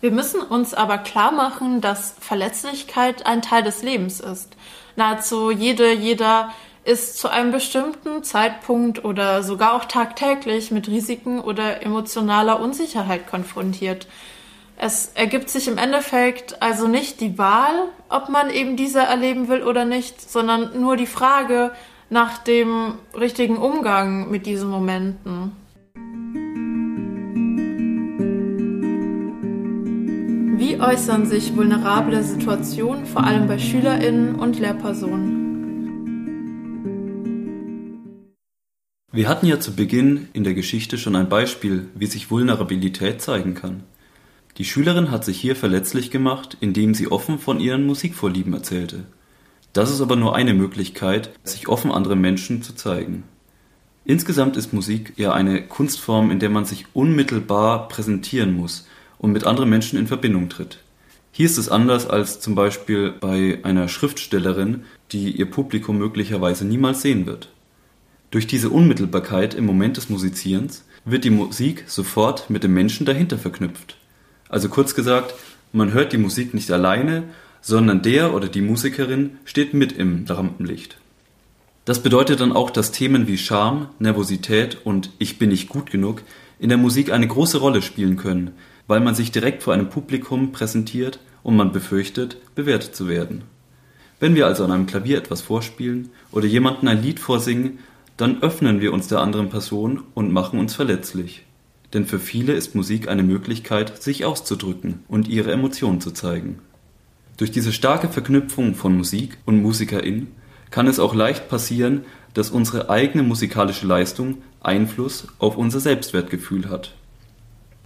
Wir 0.00 0.12
müssen 0.12 0.40
uns 0.40 0.74
aber 0.74 0.98
klar 0.98 1.32
machen, 1.32 1.80
dass 1.80 2.14
Verletzlichkeit 2.20 3.26
ein 3.26 3.42
Teil 3.42 3.64
des 3.64 3.82
Lebens 3.82 4.20
ist. 4.20 4.56
Nahezu 4.94 5.50
jede, 5.50 5.92
jeder 5.92 6.50
ist 6.84 7.18
zu 7.18 7.28
einem 7.28 7.50
bestimmten 7.50 8.22
Zeitpunkt 8.22 9.04
oder 9.04 9.42
sogar 9.42 9.74
auch 9.74 9.84
tagtäglich 9.84 10.70
mit 10.70 10.88
Risiken 10.88 11.40
oder 11.40 11.82
emotionaler 11.82 12.60
Unsicherheit 12.60 13.26
konfrontiert. 13.26 14.06
Es 14.76 15.10
ergibt 15.14 15.50
sich 15.50 15.66
im 15.66 15.76
Endeffekt 15.76 16.62
also 16.62 16.86
nicht 16.86 17.20
die 17.20 17.36
Wahl, 17.36 17.88
ob 18.08 18.28
man 18.28 18.50
eben 18.50 18.76
diese 18.76 19.00
erleben 19.00 19.48
will 19.48 19.64
oder 19.64 19.84
nicht, 19.84 20.30
sondern 20.30 20.80
nur 20.80 20.96
die 20.96 21.06
Frage, 21.06 21.72
nach 22.10 22.38
dem 22.38 22.94
richtigen 23.12 23.58
Umgang 23.58 24.30
mit 24.30 24.46
diesen 24.46 24.70
Momenten. 24.70 25.52
Äußern 30.80 31.26
sich 31.26 31.56
vulnerable 31.56 32.22
Situationen 32.22 33.04
vor 33.04 33.24
allem 33.24 33.48
bei 33.48 33.58
Schülerinnen 33.58 34.36
und 34.36 34.60
Lehrpersonen? 34.60 35.46
Wir 39.10 39.28
hatten 39.28 39.46
ja 39.46 39.58
zu 39.58 39.74
Beginn 39.74 40.28
in 40.34 40.44
der 40.44 40.54
Geschichte 40.54 40.96
schon 40.96 41.16
ein 41.16 41.28
Beispiel, 41.28 41.88
wie 41.96 42.06
sich 42.06 42.30
Vulnerabilität 42.30 43.20
zeigen 43.20 43.54
kann. 43.54 43.82
Die 44.56 44.64
Schülerin 44.64 45.10
hat 45.10 45.24
sich 45.24 45.40
hier 45.40 45.56
verletzlich 45.56 46.12
gemacht, 46.12 46.56
indem 46.60 46.94
sie 46.94 47.10
offen 47.10 47.40
von 47.40 47.58
ihren 47.58 47.84
Musikvorlieben 47.84 48.54
erzählte. 48.54 49.06
Das 49.72 49.90
ist 49.90 50.00
aber 50.00 50.14
nur 50.14 50.36
eine 50.36 50.54
Möglichkeit, 50.54 51.30
sich 51.42 51.66
offen 51.66 51.90
anderen 51.90 52.20
Menschen 52.20 52.62
zu 52.62 52.72
zeigen. 52.76 53.24
Insgesamt 54.04 54.56
ist 54.56 54.72
Musik 54.72 55.14
ja 55.16 55.32
eine 55.32 55.60
Kunstform, 55.60 56.30
in 56.30 56.38
der 56.38 56.50
man 56.50 56.64
sich 56.64 56.86
unmittelbar 56.92 57.88
präsentieren 57.88 58.54
muss 58.54 58.86
und 59.18 59.32
mit 59.32 59.44
anderen 59.44 59.70
Menschen 59.70 59.98
in 59.98 60.06
Verbindung 60.06 60.48
tritt. 60.48 60.78
Hier 61.32 61.46
ist 61.46 61.58
es 61.58 61.68
anders 61.68 62.08
als 62.08 62.40
zum 62.40 62.54
Beispiel 62.54 63.12
bei 63.20 63.58
einer 63.62 63.88
Schriftstellerin, 63.88 64.84
die 65.12 65.30
ihr 65.30 65.50
Publikum 65.50 65.98
möglicherweise 65.98 66.64
niemals 66.64 67.02
sehen 67.02 67.26
wird. 67.26 67.48
Durch 68.30 68.46
diese 68.46 68.70
Unmittelbarkeit 68.70 69.54
im 69.54 69.64
Moment 69.64 69.96
des 69.96 70.10
Musizierens 70.10 70.84
wird 71.04 71.24
die 71.24 71.30
Musik 71.30 71.84
sofort 71.86 72.50
mit 72.50 72.64
dem 72.64 72.74
Menschen 72.74 73.06
dahinter 73.06 73.38
verknüpft. 73.38 73.96
Also 74.48 74.68
kurz 74.68 74.94
gesagt, 74.94 75.34
man 75.72 75.92
hört 75.92 76.12
die 76.12 76.18
Musik 76.18 76.54
nicht 76.54 76.70
alleine, 76.70 77.24
sondern 77.60 78.02
der 78.02 78.34
oder 78.34 78.48
die 78.48 78.60
Musikerin 78.60 79.38
steht 79.44 79.74
mit 79.74 79.92
im 79.92 80.24
Rampenlicht. 80.28 80.98
Das 81.84 82.02
bedeutet 82.02 82.40
dann 82.40 82.52
auch, 82.52 82.70
dass 82.70 82.92
Themen 82.92 83.26
wie 83.26 83.38
Scham, 83.38 83.88
Nervosität 83.98 84.78
und 84.84 85.10
Ich 85.18 85.38
bin 85.38 85.48
nicht 85.48 85.68
gut 85.68 85.90
genug 85.90 86.22
in 86.58 86.68
der 86.68 86.78
Musik 86.78 87.12
eine 87.12 87.28
große 87.28 87.58
Rolle 87.58 87.80
spielen 87.80 88.16
können, 88.16 88.52
weil 88.88 89.00
man 89.00 89.14
sich 89.14 89.30
direkt 89.30 89.62
vor 89.62 89.74
einem 89.74 89.90
Publikum 89.90 90.50
präsentiert 90.50 91.20
und 91.44 91.56
man 91.56 91.70
befürchtet, 91.70 92.38
bewertet 92.56 92.96
zu 92.96 93.06
werden. 93.06 93.42
Wenn 94.18 94.34
wir 94.34 94.46
also 94.46 94.64
an 94.64 94.72
einem 94.72 94.86
Klavier 94.86 95.18
etwas 95.18 95.42
vorspielen 95.42 96.08
oder 96.32 96.46
jemanden 96.46 96.88
ein 96.88 97.00
Lied 97.00 97.20
vorsingen, 97.20 97.78
dann 98.16 98.42
öffnen 98.42 98.80
wir 98.80 98.92
uns 98.92 99.06
der 99.06 99.20
anderen 99.20 99.48
Person 99.48 100.02
und 100.14 100.32
machen 100.32 100.58
uns 100.58 100.74
verletzlich. 100.74 101.44
Denn 101.92 102.04
für 102.04 102.18
viele 102.18 102.52
ist 102.52 102.74
Musik 102.74 103.08
eine 103.08 103.22
Möglichkeit, 103.22 104.02
sich 104.02 104.24
auszudrücken 104.24 105.04
und 105.06 105.28
ihre 105.28 105.52
Emotionen 105.52 106.00
zu 106.00 106.10
zeigen. 106.10 106.58
Durch 107.36 107.52
diese 107.52 107.72
starke 107.72 108.08
Verknüpfung 108.08 108.74
von 108.74 108.96
Musik 108.96 109.38
und 109.46 109.62
Musikerin 109.62 110.26
kann 110.70 110.88
es 110.88 110.98
auch 110.98 111.14
leicht 111.14 111.48
passieren, 111.48 112.04
dass 112.34 112.50
unsere 112.50 112.90
eigene 112.90 113.22
musikalische 113.22 113.86
Leistung 113.86 114.38
Einfluss 114.60 115.28
auf 115.38 115.56
unser 115.56 115.78
Selbstwertgefühl 115.78 116.68
hat. 116.68 116.94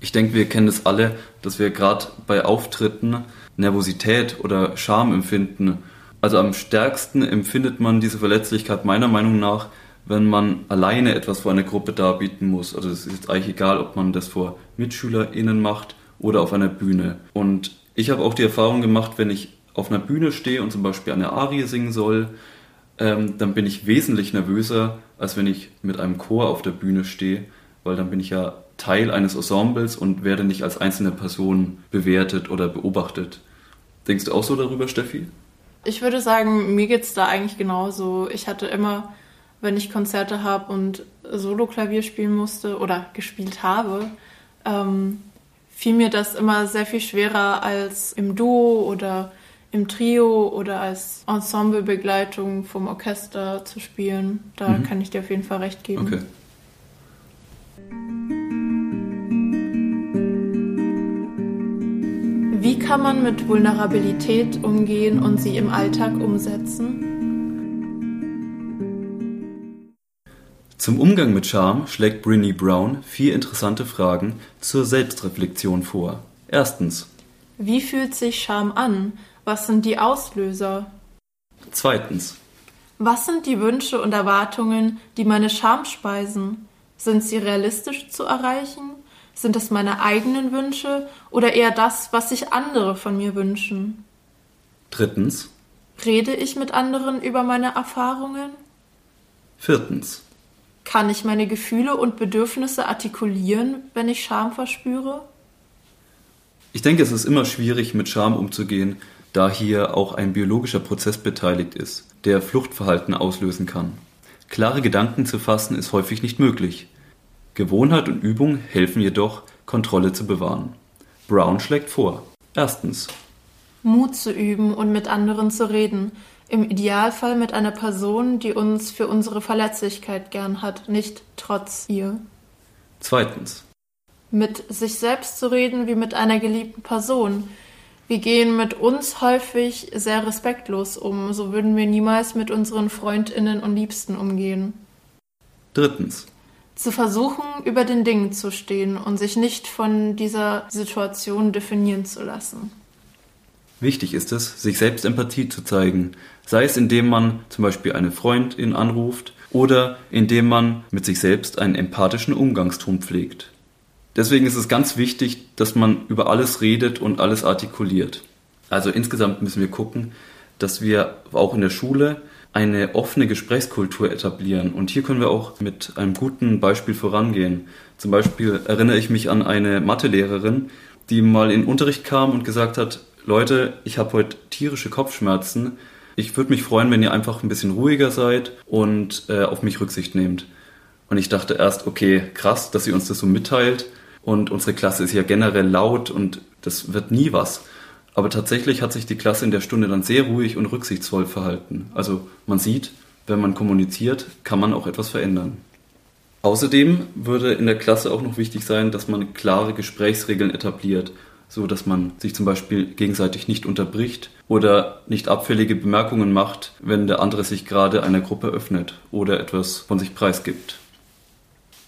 Ich 0.02 0.10
denke, 0.10 0.34
wir 0.34 0.48
kennen 0.48 0.66
es 0.66 0.84
alle, 0.84 1.14
dass 1.42 1.60
wir 1.60 1.70
gerade 1.70 2.06
bei 2.26 2.44
Auftritten 2.44 3.18
Nervosität 3.56 4.36
oder 4.42 4.76
Scham 4.76 5.14
empfinden. 5.14 5.78
Also 6.20 6.38
am 6.38 6.54
stärksten 6.54 7.22
empfindet 7.22 7.78
man 7.78 8.00
diese 8.00 8.18
Verletzlichkeit 8.18 8.84
meiner 8.84 9.06
Meinung 9.06 9.38
nach, 9.38 9.68
wenn 10.04 10.26
man 10.26 10.64
alleine 10.68 11.14
etwas 11.14 11.40
vor 11.40 11.52
einer 11.52 11.62
Gruppe 11.62 11.92
darbieten 11.92 12.48
muss. 12.48 12.74
Also 12.74 12.90
es 12.90 13.06
ist 13.06 13.30
eigentlich 13.30 13.54
egal, 13.54 13.78
ob 13.78 13.94
man 13.94 14.12
das 14.12 14.26
vor 14.26 14.58
MitschülerInnen 14.76 15.62
macht 15.62 15.94
oder 16.18 16.40
auf 16.40 16.52
einer 16.52 16.68
Bühne. 16.68 17.20
Und 17.32 17.70
ich 17.94 18.10
habe 18.10 18.22
auch 18.22 18.34
die 18.34 18.42
Erfahrung 18.42 18.80
gemacht, 18.80 19.12
wenn 19.18 19.30
ich 19.30 19.50
auf 19.72 19.88
einer 19.88 20.00
Bühne 20.00 20.32
stehe 20.32 20.64
und 20.64 20.72
zum 20.72 20.82
Beispiel 20.82 21.12
eine 21.12 21.30
Arie 21.30 21.62
singen 21.62 21.92
soll, 21.92 22.30
ähm, 22.98 23.38
dann 23.38 23.54
bin 23.54 23.66
ich 23.66 23.86
wesentlich 23.86 24.32
nervöser, 24.32 24.98
als 25.16 25.36
wenn 25.36 25.46
ich 25.46 25.70
mit 25.82 26.00
einem 26.00 26.18
Chor 26.18 26.48
auf 26.48 26.62
der 26.62 26.72
Bühne 26.72 27.04
stehe, 27.04 27.44
weil 27.84 27.96
dann 27.96 28.10
bin 28.10 28.20
ich 28.20 28.30
ja 28.30 28.54
Teil 28.76 29.10
eines 29.10 29.34
Ensembles 29.34 29.96
und 29.96 30.24
werde 30.24 30.44
nicht 30.44 30.62
als 30.62 30.78
einzelne 30.78 31.12
Person 31.12 31.78
bewertet 31.90 32.50
oder 32.50 32.68
beobachtet. 32.68 33.40
Denkst 34.08 34.24
du 34.24 34.32
auch 34.32 34.44
so 34.44 34.56
darüber, 34.56 34.88
Steffi? 34.88 35.26
Ich 35.84 36.02
würde 36.02 36.20
sagen, 36.20 36.74
mir 36.74 36.86
geht 36.86 37.02
es 37.02 37.14
da 37.14 37.26
eigentlich 37.26 37.58
genauso. 37.58 38.28
Ich 38.30 38.48
hatte 38.48 38.66
immer, 38.66 39.12
wenn 39.60 39.76
ich 39.76 39.92
Konzerte 39.92 40.42
habe 40.42 40.72
und 40.72 41.04
Solo-Klavier 41.30 42.02
spielen 42.02 42.34
musste 42.34 42.78
oder 42.78 43.06
gespielt 43.14 43.62
habe, 43.62 44.10
ähm, 44.64 45.22
fiel 45.70 45.94
mir 45.94 46.10
das 46.10 46.34
immer 46.34 46.66
sehr 46.66 46.86
viel 46.86 47.00
schwerer 47.00 47.62
als 47.62 48.12
im 48.12 48.36
Duo 48.36 48.84
oder 48.88 49.32
im 49.72 49.88
Trio 49.88 50.48
oder 50.48 50.80
als 50.80 51.24
Ensemblebegleitung 51.26 52.64
vom 52.64 52.86
Orchester 52.86 53.64
zu 53.64 53.80
spielen. 53.80 54.52
Da 54.56 54.68
mhm. 54.68 54.82
kann 54.84 55.00
ich 55.00 55.10
dir 55.10 55.20
auf 55.20 55.30
jeden 55.30 55.44
Fall 55.44 55.58
recht 55.58 55.82
geben. 55.82 56.06
Okay. 56.06 56.20
Wie 62.60 62.78
kann 62.78 63.02
man 63.02 63.22
mit 63.22 63.48
Vulnerabilität 63.48 64.62
umgehen 64.62 65.22
und 65.22 65.40
sie 65.40 65.56
im 65.56 65.70
Alltag 65.70 66.14
umsetzen? 66.14 67.12
Zum 70.82 70.98
Umgang 70.98 71.32
mit 71.32 71.46
Scham 71.46 71.86
schlägt 71.86 72.22
Brinny 72.22 72.52
Brown 72.52 73.04
vier 73.04 73.34
interessante 73.34 73.86
Fragen 73.86 74.40
zur 74.60 74.84
Selbstreflexion 74.84 75.84
vor. 75.84 76.20
Erstens. 76.48 77.06
Wie 77.56 77.80
fühlt 77.80 78.16
sich 78.16 78.42
Scham 78.42 78.72
an? 78.72 79.12
Was 79.44 79.68
sind 79.68 79.84
die 79.84 79.98
Auslöser? 79.98 80.90
Zweitens. 81.70 82.36
Was 82.98 83.26
sind 83.26 83.46
die 83.46 83.60
Wünsche 83.60 84.00
und 84.00 84.12
Erwartungen, 84.12 85.00
die 85.16 85.24
meine 85.24 85.50
Scham 85.50 85.84
speisen? 85.84 86.68
Sind 86.96 87.22
sie 87.22 87.38
realistisch 87.38 88.08
zu 88.08 88.24
erreichen? 88.24 88.90
Sind 89.34 89.56
es 89.56 89.70
meine 89.70 90.00
eigenen 90.00 90.52
Wünsche 90.52 91.08
oder 91.30 91.54
eher 91.54 91.70
das, 91.70 92.12
was 92.12 92.28
sich 92.28 92.52
andere 92.52 92.96
von 92.96 93.16
mir 93.16 93.34
wünschen? 93.34 94.04
Drittens. 94.90 95.50
Rede 96.04 96.34
ich 96.34 96.56
mit 96.56 96.72
anderen 96.72 97.22
über 97.22 97.42
meine 97.42 97.74
Erfahrungen? 97.74 98.50
Viertens. 99.58 100.22
Kann 100.84 101.08
ich 101.08 101.24
meine 101.24 101.46
Gefühle 101.46 101.96
und 101.96 102.16
Bedürfnisse 102.16 102.86
artikulieren, 102.86 103.76
wenn 103.94 104.08
ich 104.08 104.24
Scham 104.24 104.52
verspüre? 104.52 105.22
Ich 106.72 106.82
denke, 106.82 107.02
es 107.02 107.12
ist 107.12 107.24
immer 107.24 107.44
schwierig, 107.44 107.94
mit 107.94 108.08
Scham 108.08 108.36
umzugehen, 108.36 108.96
da 109.32 109.48
hier 109.48 109.96
auch 109.96 110.14
ein 110.14 110.32
biologischer 110.32 110.80
Prozess 110.80 111.18
beteiligt 111.18 111.74
ist, 111.74 112.06
der 112.24 112.42
Fluchtverhalten 112.42 113.14
auslösen 113.14 113.66
kann. 113.66 113.92
Klare 114.52 114.82
Gedanken 114.82 115.24
zu 115.24 115.38
fassen 115.38 115.78
ist 115.78 115.94
häufig 115.94 116.22
nicht 116.22 116.38
möglich. 116.38 116.86
Gewohnheit 117.54 118.06
und 118.10 118.22
Übung 118.22 118.58
helfen 118.58 119.00
jedoch, 119.00 119.44
Kontrolle 119.64 120.12
zu 120.12 120.26
bewahren. 120.26 120.74
Brown 121.26 121.58
schlägt 121.58 121.88
vor. 121.88 122.22
Erstens. 122.54 123.08
Mut 123.82 124.14
zu 124.14 124.30
üben 124.30 124.74
und 124.74 124.92
mit 124.92 125.08
anderen 125.08 125.50
zu 125.50 125.70
reden, 125.70 126.12
im 126.50 126.64
Idealfall 126.64 127.34
mit 127.34 127.54
einer 127.54 127.70
Person, 127.70 128.40
die 128.40 128.52
uns 128.52 128.90
für 128.90 129.08
unsere 129.08 129.40
Verletzlichkeit 129.40 130.30
gern 130.30 130.60
hat, 130.60 130.86
nicht 130.86 131.22
trotz 131.36 131.86
ihr. 131.88 132.18
Zweitens. 133.00 133.64
Mit 134.30 134.64
sich 134.68 134.98
selbst 134.98 135.38
zu 135.38 135.50
reden 135.50 135.86
wie 135.86 135.94
mit 135.94 136.12
einer 136.12 136.40
geliebten 136.40 136.82
Person. 136.82 137.48
Wir 138.12 138.18
gehen 138.18 138.58
mit 138.58 138.74
uns 138.74 139.22
häufig 139.22 139.90
sehr 139.94 140.26
respektlos 140.26 140.98
um, 140.98 141.32
so 141.32 141.50
würden 141.50 141.76
wir 141.76 141.86
niemals 141.86 142.34
mit 142.34 142.50
unseren 142.50 142.90
Freundinnen 142.90 143.60
und 143.60 143.74
Liebsten 143.74 144.16
umgehen. 144.16 144.74
Drittens. 145.72 146.26
Zu 146.74 146.92
versuchen, 146.92 147.42
über 147.64 147.86
den 147.86 148.04
Dingen 148.04 148.30
zu 148.34 148.50
stehen 148.50 148.98
und 148.98 149.16
sich 149.16 149.38
nicht 149.38 149.66
von 149.66 150.14
dieser 150.14 150.66
Situation 150.68 151.52
definieren 151.52 152.04
zu 152.04 152.22
lassen. 152.22 152.70
Wichtig 153.80 154.12
ist 154.12 154.30
es, 154.30 154.60
sich 154.60 154.76
selbst 154.76 155.06
Empathie 155.06 155.48
zu 155.48 155.64
zeigen, 155.64 156.12
sei 156.44 156.64
es 156.64 156.76
indem 156.76 157.08
man 157.08 157.38
zum 157.48 157.62
Beispiel 157.62 157.94
eine 157.94 158.12
Freundin 158.12 158.74
anruft 158.74 159.32
oder 159.52 159.96
indem 160.10 160.48
man 160.48 160.84
mit 160.90 161.06
sich 161.06 161.18
selbst 161.18 161.58
einen 161.58 161.76
empathischen 161.76 162.34
Umgangston 162.34 163.00
pflegt. 163.00 163.48
Deswegen 164.16 164.46
ist 164.46 164.56
es 164.56 164.68
ganz 164.68 164.96
wichtig, 164.96 165.46
dass 165.56 165.74
man 165.74 166.06
über 166.08 166.28
alles 166.28 166.60
redet 166.60 167.00
und 167.00 167.20
alles 167.20 167.44
artikuliert. 167.44 168.22
Also 168.68 168.90
insgesamt 168.90 169.42
müssen 169.42 169.60
wir 169.60 169.68
gucken, 169.68 170.12
dass 170.58 170.82
wir 170.82 171.16
auch 171.32 171.54
in 171.54 171.60
der 171.60 171.70
Schule 171.70 172.20
eine 172.52 172.94
offene 172.94 173.26
Gesprächskultur 173.26 174.12
etablieren. 174.12 174.72
Und 174.72 174.90
hier 174.90 175.02
können 175.02 175.20
wir 175.20 175.30
auch 175.30 175.60
mit 175.60 175.92
einem 175.96 176.14
guten 176.14 176.60
Beispiel 176.60 176.94
vorangehen. 176.94 177.68
Zum 177.96 178.10
Beispiel 178.10 178.60
erinnere 178.66 178.98
ich 178.98 179.08
mich 179.08 179.30
an 179.30 179.42
eine 179.42 179.80
Mathelehrerin, 179.80 180.70
die 181.08 181.22
mal 181.22 181.50
in 181.50 181.64
Unterricht 181.64 182.04
kam 182.04 182.30
und 182.30 182.44
gesagt 182.44 182.76
hat, 182.76 183.00
Leute, 183.24 183.74
ich 183.84 183.98
habe 183.98 184.12
heute 184.12 184.36
tierische 184.50 184.90
Kopfschmerzen. 184.90 185.78
Ich 186.16 186.36
würde 186.36 186.50
mich 186.50 186.62
freuen, 186.62 186.90
wenn 186.90 187.02
ihr 187.02 187.12
einfach 187.12 187.42
ein 187.42 187.48
bisschen 187.48 187.70
ruhiger 187.70 188.10
seid 188.10 188.52
und 188.66 189.24
äh, 189.28 189.44
auf 189.44 189.62
mich 189.62 189.80
Rücksicht 189.80 190.14
nehmt. 190.14 190.46
Und 191.08 191.18
ich 191.18 191.28
dachte 191.28 191.54
erst, 191.54 191.86
okay, 191.86 192.22
krass, 192.34 192.70
dass 192.70 192.84
sie 192.84 192.92
uns 192.92 193.08
das 193.08 193.18
so 193.18 193.26
mitteilt. 193.26 193.86
Und 194.22 194.50
unsere 194.50 194.74
Klasse 194.74 195.04
ist 195.04 195.12
ja 195.12 195.22
generell 195.22 195.66
laut 195.66 196.10
und 196.10 196.40
das 196.60 196.92
wird 196.92 197.10
nie 197.10 197.32
was. 197.32 197.64
Aber 198.14 198.30
tatsächlich 198.30 198.82
hat 198.82 198.92
sich 198.92 199.06
die 199.06 199.16
Klasse 199.16 199.44
in 199.44 199.50
der 199.50 199.60
Stunde 199.60 199.88
dann 199.88 200.02
sehr 200.02 200.24
ruhig 200.24 200.56
und 200.56 200.66
rücksichtsvoll 200.66 201.26
verhalten. 201.26 201.90
Also 201.94 202.28
man 202.46 202.58
sieht, 202.58 202.92
wenn 203.26 203.40
man 203.40 203.54
kommuniziert, 203.54 204.26
kann 204.44 204.60
man 204.60 204.74
auch 204.74 204.86
etwas 204.86 205.08
verändern. 205.08 205.56
Außerdem 206.42 207.06
würde 207.14 207.52
in 207.52 207.66
der 207.66 207.78
Klasse 207.78 208.10
auch 208.10 208.22
noch 208.22 208.36
wichtig 208.36 208.64
sein, 208.64 208.90
dass 208.90 209.08
man 209.08 209.32
klare 209.32 209.74
Gesprächsregeln 209.74 210.50
etabliert, 210.50 211.12
so 211.48 211.66
dass 211.66 211.86
man 211.86 212.12
sich 212.18 212.34
zum 212.34 212.44
Beispiel 212.44 212.86
gegenseitig 212.86 213.46
nicht 213.46 213.64
unterbricht 213.64 214.30
oder 214.48 215.02
nicht 215.06 215.28
abfällige 215.28 215.76
Bemerkungen 215.76 216.32
macht, 216.32 216.72
wenn 216.80 217.06
der 217.06 217.20
andere 217.20 217.44
sich 217.44 217.64
gerade 217.64 218.02
einer 218.02 218.20
Gruppe 218.20 218.48
öffnet 218.48 218.94
oder 219.12 219.38
etwas 219.38 219.78
von 219.78 219.98
sich 219.98 220.14
preisgibt. 220.14 220.78